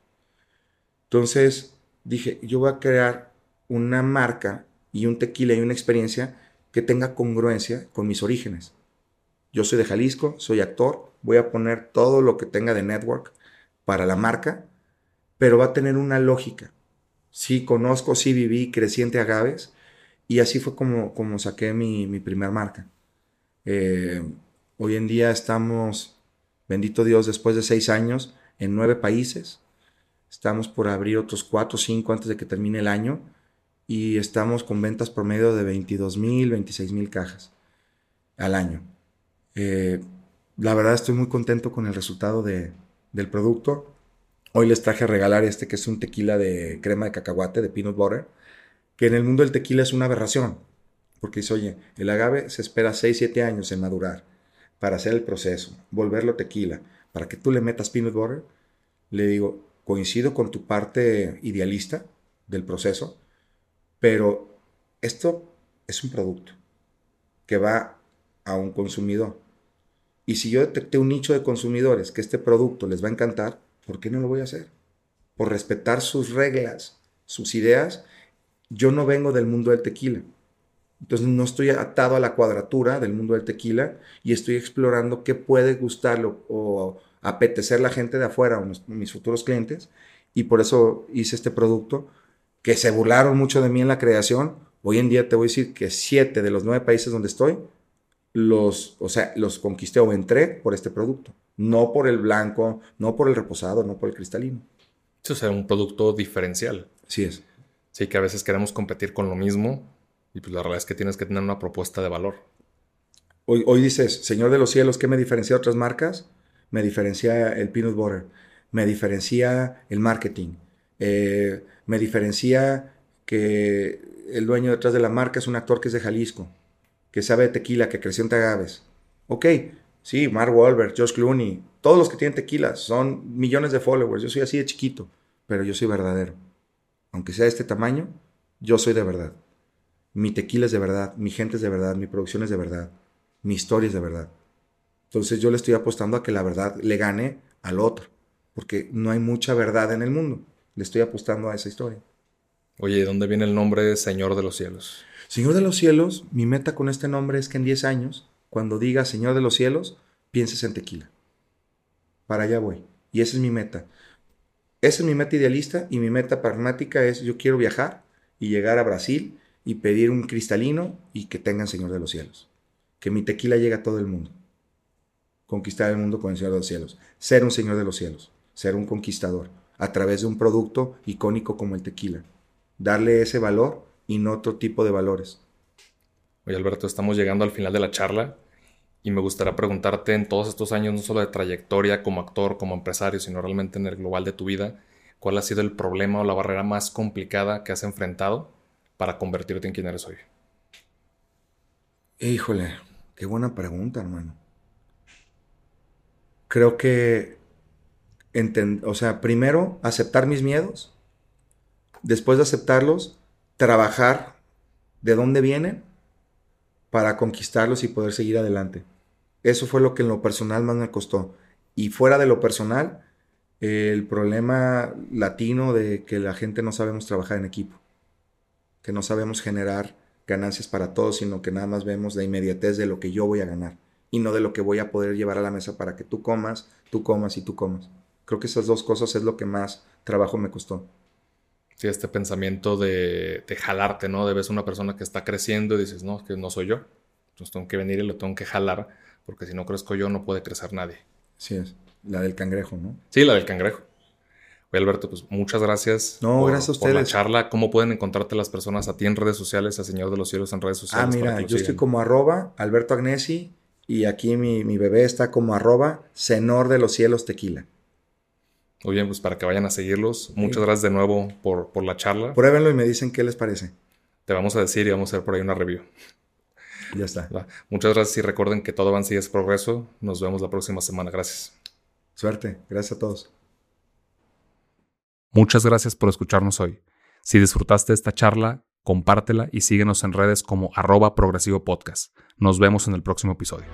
[1.04, 1.74] Entonces
[2.04, 3.32] dije, yo voy a crear
[3.68, 6.38] una marca y un tequila y una experiencia
[6.70, 8.72] que tenga congruencia con mis orígenes.
[9.52, 13.32] Yo soy de Jalisco, soy actor, voy a poner todo lo que tenga de network
[13.84, 14.66] para la marca
[15.42, 16.70] pero va a tener una lógica.
[17.32, 19.72] Sí conozco, sí viví creciente agaves
[20.28, 22.86] y así fue como, como saqué mi, mi primer marca.
[23.64, 24.22] Eh,
[24.78, 26.16] hoy en día estamos,
[26.68, 29.58] bendito Dios, después de seis años, en nueve países.
[30.30, 33.18] Estamos por abrir otros cuatro o cinco antes de que termine el año
[33.88, 37.50] y estamos con ventas promedio de 22 mil, 26 mil cajas
[38.36, 38.80] al año.
[39.56, 40.04] Eh,
[40.56, 42.70] la verdad estoy muy contento con el resultado de,
[43.10, 43.92] del producto.
[44.54, 47.70] Hoy les traje a regalar este que es un tequila de crema de cacahuate, de
[47.70, 48.26] peanut butter,
[48.96, 50.58] que en el mundo del tequila es una aberración.
[51.20, 54.24] Porque dice, oye, el agave se espera 6, 7 años en madurar
[54.78, 56.82] para hacer el proceso, volverlo tequila,
[57.12, 58.42] para que tú le metas peanut butter.
[59.10, 62.04] Le digo, coincido con tu parte idealista
[62.46, 63.18] del proceso,
[64.00, 64.58] pero
[65.00, 65.50] esto
[65.86, 66.52] es un producto
[67.46, 67.98] que va
[68.44, 69.40] a un consumidor.
[70.26, 73.60] Y si yo detecté un nicho de consumidores que este producto les va a encantar,
[73.86, 74.68] ¿por qué no lo voy a hacer?
[75.36, 78.04] Por respetar sus reglas, sus ideas.
[78.70, 80.22] Yo no vengo del mundo del tequila.
[81.00, 85.34] Entonces no estoy atado a la cuadratura del mundo del tequila y estoy explorando qué
[85.34, 89.88] puede gustarlo o apetecer la gente de afuera o mis, futuros clientes.
[90.34, 92.08] Y por eso hice este producto
[92.62, 94.56] que se burlaron mucho de mí en la creación.
[94.82, 97.58] Hoy en día te voy a decir que siete de los nueve países donde estoy
[98.32, 103.16] los, o sea, los conquisté o entré por este producto no por el blanco, no
[103.16, 104.62] por el reposado, no por el cristalino.
[105.24, 106.88] Eso es un producto diferencial.
[107.06, 107.42] Sí es.
[107.92, 109.86] Sí, que a veces queremos competir con lo mismo
[110.34, 112.36] y pues la realidad es que tienes que tener una propuesta de valor.
[113.44, 116.26] Hoy, hoy dices, Señor de los cielos, ¿qué me diferencia de otras marcas?
[116.70, 118.24] Me diferencia el peanut butter,
[118.70, 120.54] me diferencia el marketing,
[120.98, 122.94] eh, me diferencia
[123.26, 124.00] que
[124.32, 126.48] el dueño detrás de la marca es un actor que es de Jalisco,
[127.10, 128.82] que sabe de tequila, que creció en Tagaves.
[129.26, 129.46] Ok,
[130.02, 134.22] sí, Mark Wahlberg, Josh Clooney, todos los que tienen tequila son millones de followers.
[134.22, 135.08] Yo soy así de chiquito,
[135.46, 136.34] pero yo soy verdadero.
[137.10, 138.08] Aunque sea de este tamaño,
[138.60, 139.32] yo soy de verdad.
[140.14, 142.90] Mi tequila es de verdad, mi gente es de verdad, mi producción es de verdad,
[143.42, 144.28] mi historia es de verdad.
[145.04, 148.06] Entonces yo le estoy apostando a que la verdad le gane al otro,
[148.54, 150.40] porque no hay mucha verdad en el mundo.
[150.74, 151.98] Le estoy apostando a esa historia.
[152.78, 155.04] Oye, ¿de dónde viene el nombre Señor de los Cielos?
[155.28, 158.78] Señor de los Cielos, mi meta con este nombre es que en 10 años, cuando
[158.78, 159.96] diga Señor de los Cielos,
[160.30, 161.08] pienses en tequila.
[162.26, 162.84] Para allá voy.
[163.10, 163.86] Y esa es mi meta.
[164.82, 168.02] Esa es mi meta idealista y mi meta pragmática es yo quiero viajar
[168.38, 172.50] y llegar a Brasil y pedir un cristalino y que tengan Señor de los Cielos.
[172.98, 174.30] Que mi tequila llegue a todo el mundo.
[175.46, 176.98] Conquistar el mundo con el Señor de los Cielos.
[177.18, 178.32] Ser un Señor de los Cielos.
[178.52, 179.48] Ser un conquistador.
[179.78, 182.22] A través de un producto icónico como el tequila
[182.82, 185.40] darle ese valor y no otro tipo de valores.
[186.46, 188.36] Oye Alberto, estamos llegando al final de la charla
[189.02, 192.74] y me gustaría preguntarte en todos estos años, no solo de trayectoria como actor, como
[192.74, 194.80] empresario, sino realmente en el global de tu vida,
[195.18, 198.52] ¿cuál ha sido el problema o la barrera más complicada que has enfrentado
[198.96, 200.16] para convertirte en quien eres hoy?
[202.20, 202.74] Híjole,
[203.16, 204.34] qué buena pregunta, hermano.
[206.46, 207.38] Creo que,
[208.84, 210.94] o sea, primero aceptar mis miedos
[212.02, 213.18] después de aceptarlos,
[213.56, 214.36] trabajar
[215.00, 215.82] de dónde vienen
[216.90, 218.84] para conquistarlos y poder seguir adelante.
[219.42, 221.34] Eso fue lo que en lo personal más me costó.
[221.74, 223.00] Y fuera de lo personal,
[223.60, 227.80] el problema latino de que la gente no sabemos trabajar en equipo,
[228.82, 229.94] que no sabemos generar
[230.26, 233.40] ganancias para todos, sino que nada más vemos la inmediatez de lo que yo voy
[233.40, 233.76] a ganar
[234.10, 236.22] y no de lo que voy a poder llevar a la mesa para que tú
[236.22, 237.88] comas, tú comas y tú comas.
[238.24, 240.86] Creo que esas dos cosas es lo que más trabajo me costó.
[241.76, 244.26] Sí, este pensamiento de, jalarte, ¿no?
[244.26, 246.80] De ves una persona que está creciendo y dices, no, que no soy yo.
[247.30, 248.88] Entonces tengo que venir y lo tengo que jalar,
[249.24, 250.98] porque si no crezco yo, no puede crecer nadie.
[251.36, 251.74] Sí, es.
[252.04, 252.96] La del cangrejo, ¿no?
[253.10, 253.82] Sí, la del cangrejo.
[254.72, 256.18] Oye, Alberto, pues muchas gracias.
[256.22, 256.94] No, gracias a ustedes.
[256.94, 257.50] Por la charla.
[257.50, 260.52] ¿Cómo pueden encontrarte las personas a ti en redes sociales, a Señor de los Cielos
[260.52, 261.14] en redes sociales?
[261.14, 263.52] Ah, mira, yo estoy como arroba Alberto Agnesi
[263.86, 267.66] y aquí mi, mi bebé está como arroba Senor de los Cielos Tequila.
[268.84, 270.32] Muy bien, pues para que vayan a seguirlos.
[270.34, 272.34] Muchas gracias de nuevo por, por la charla.
[272.34, 273.72] Pruébenlo y me dicen qué les parece.
[274.24, 275.82] Te vamos a decir y vamos a hacer por ahí una review.
[276.96, 277.28] Ya está.
[277.70, 279.88] Muchas gracias y recuerden que todo avance y es progreso.
[280.00, 281.10] Nos vemos la próxima semana.
[281.10, 281.52] Gracias.
[282.14, 282.58] Suerte.
[282.68, 283.32] Gracias a todos.
[285.30, 286.80] Muchas gracias por escucharnos hoy.
[287.22, 292.14] Si disfrutaste esta charla, compártela y síguenos en redes como arroba progresivo podcast.
[292.36, 293.66] Nos vemos en el próximo episodio.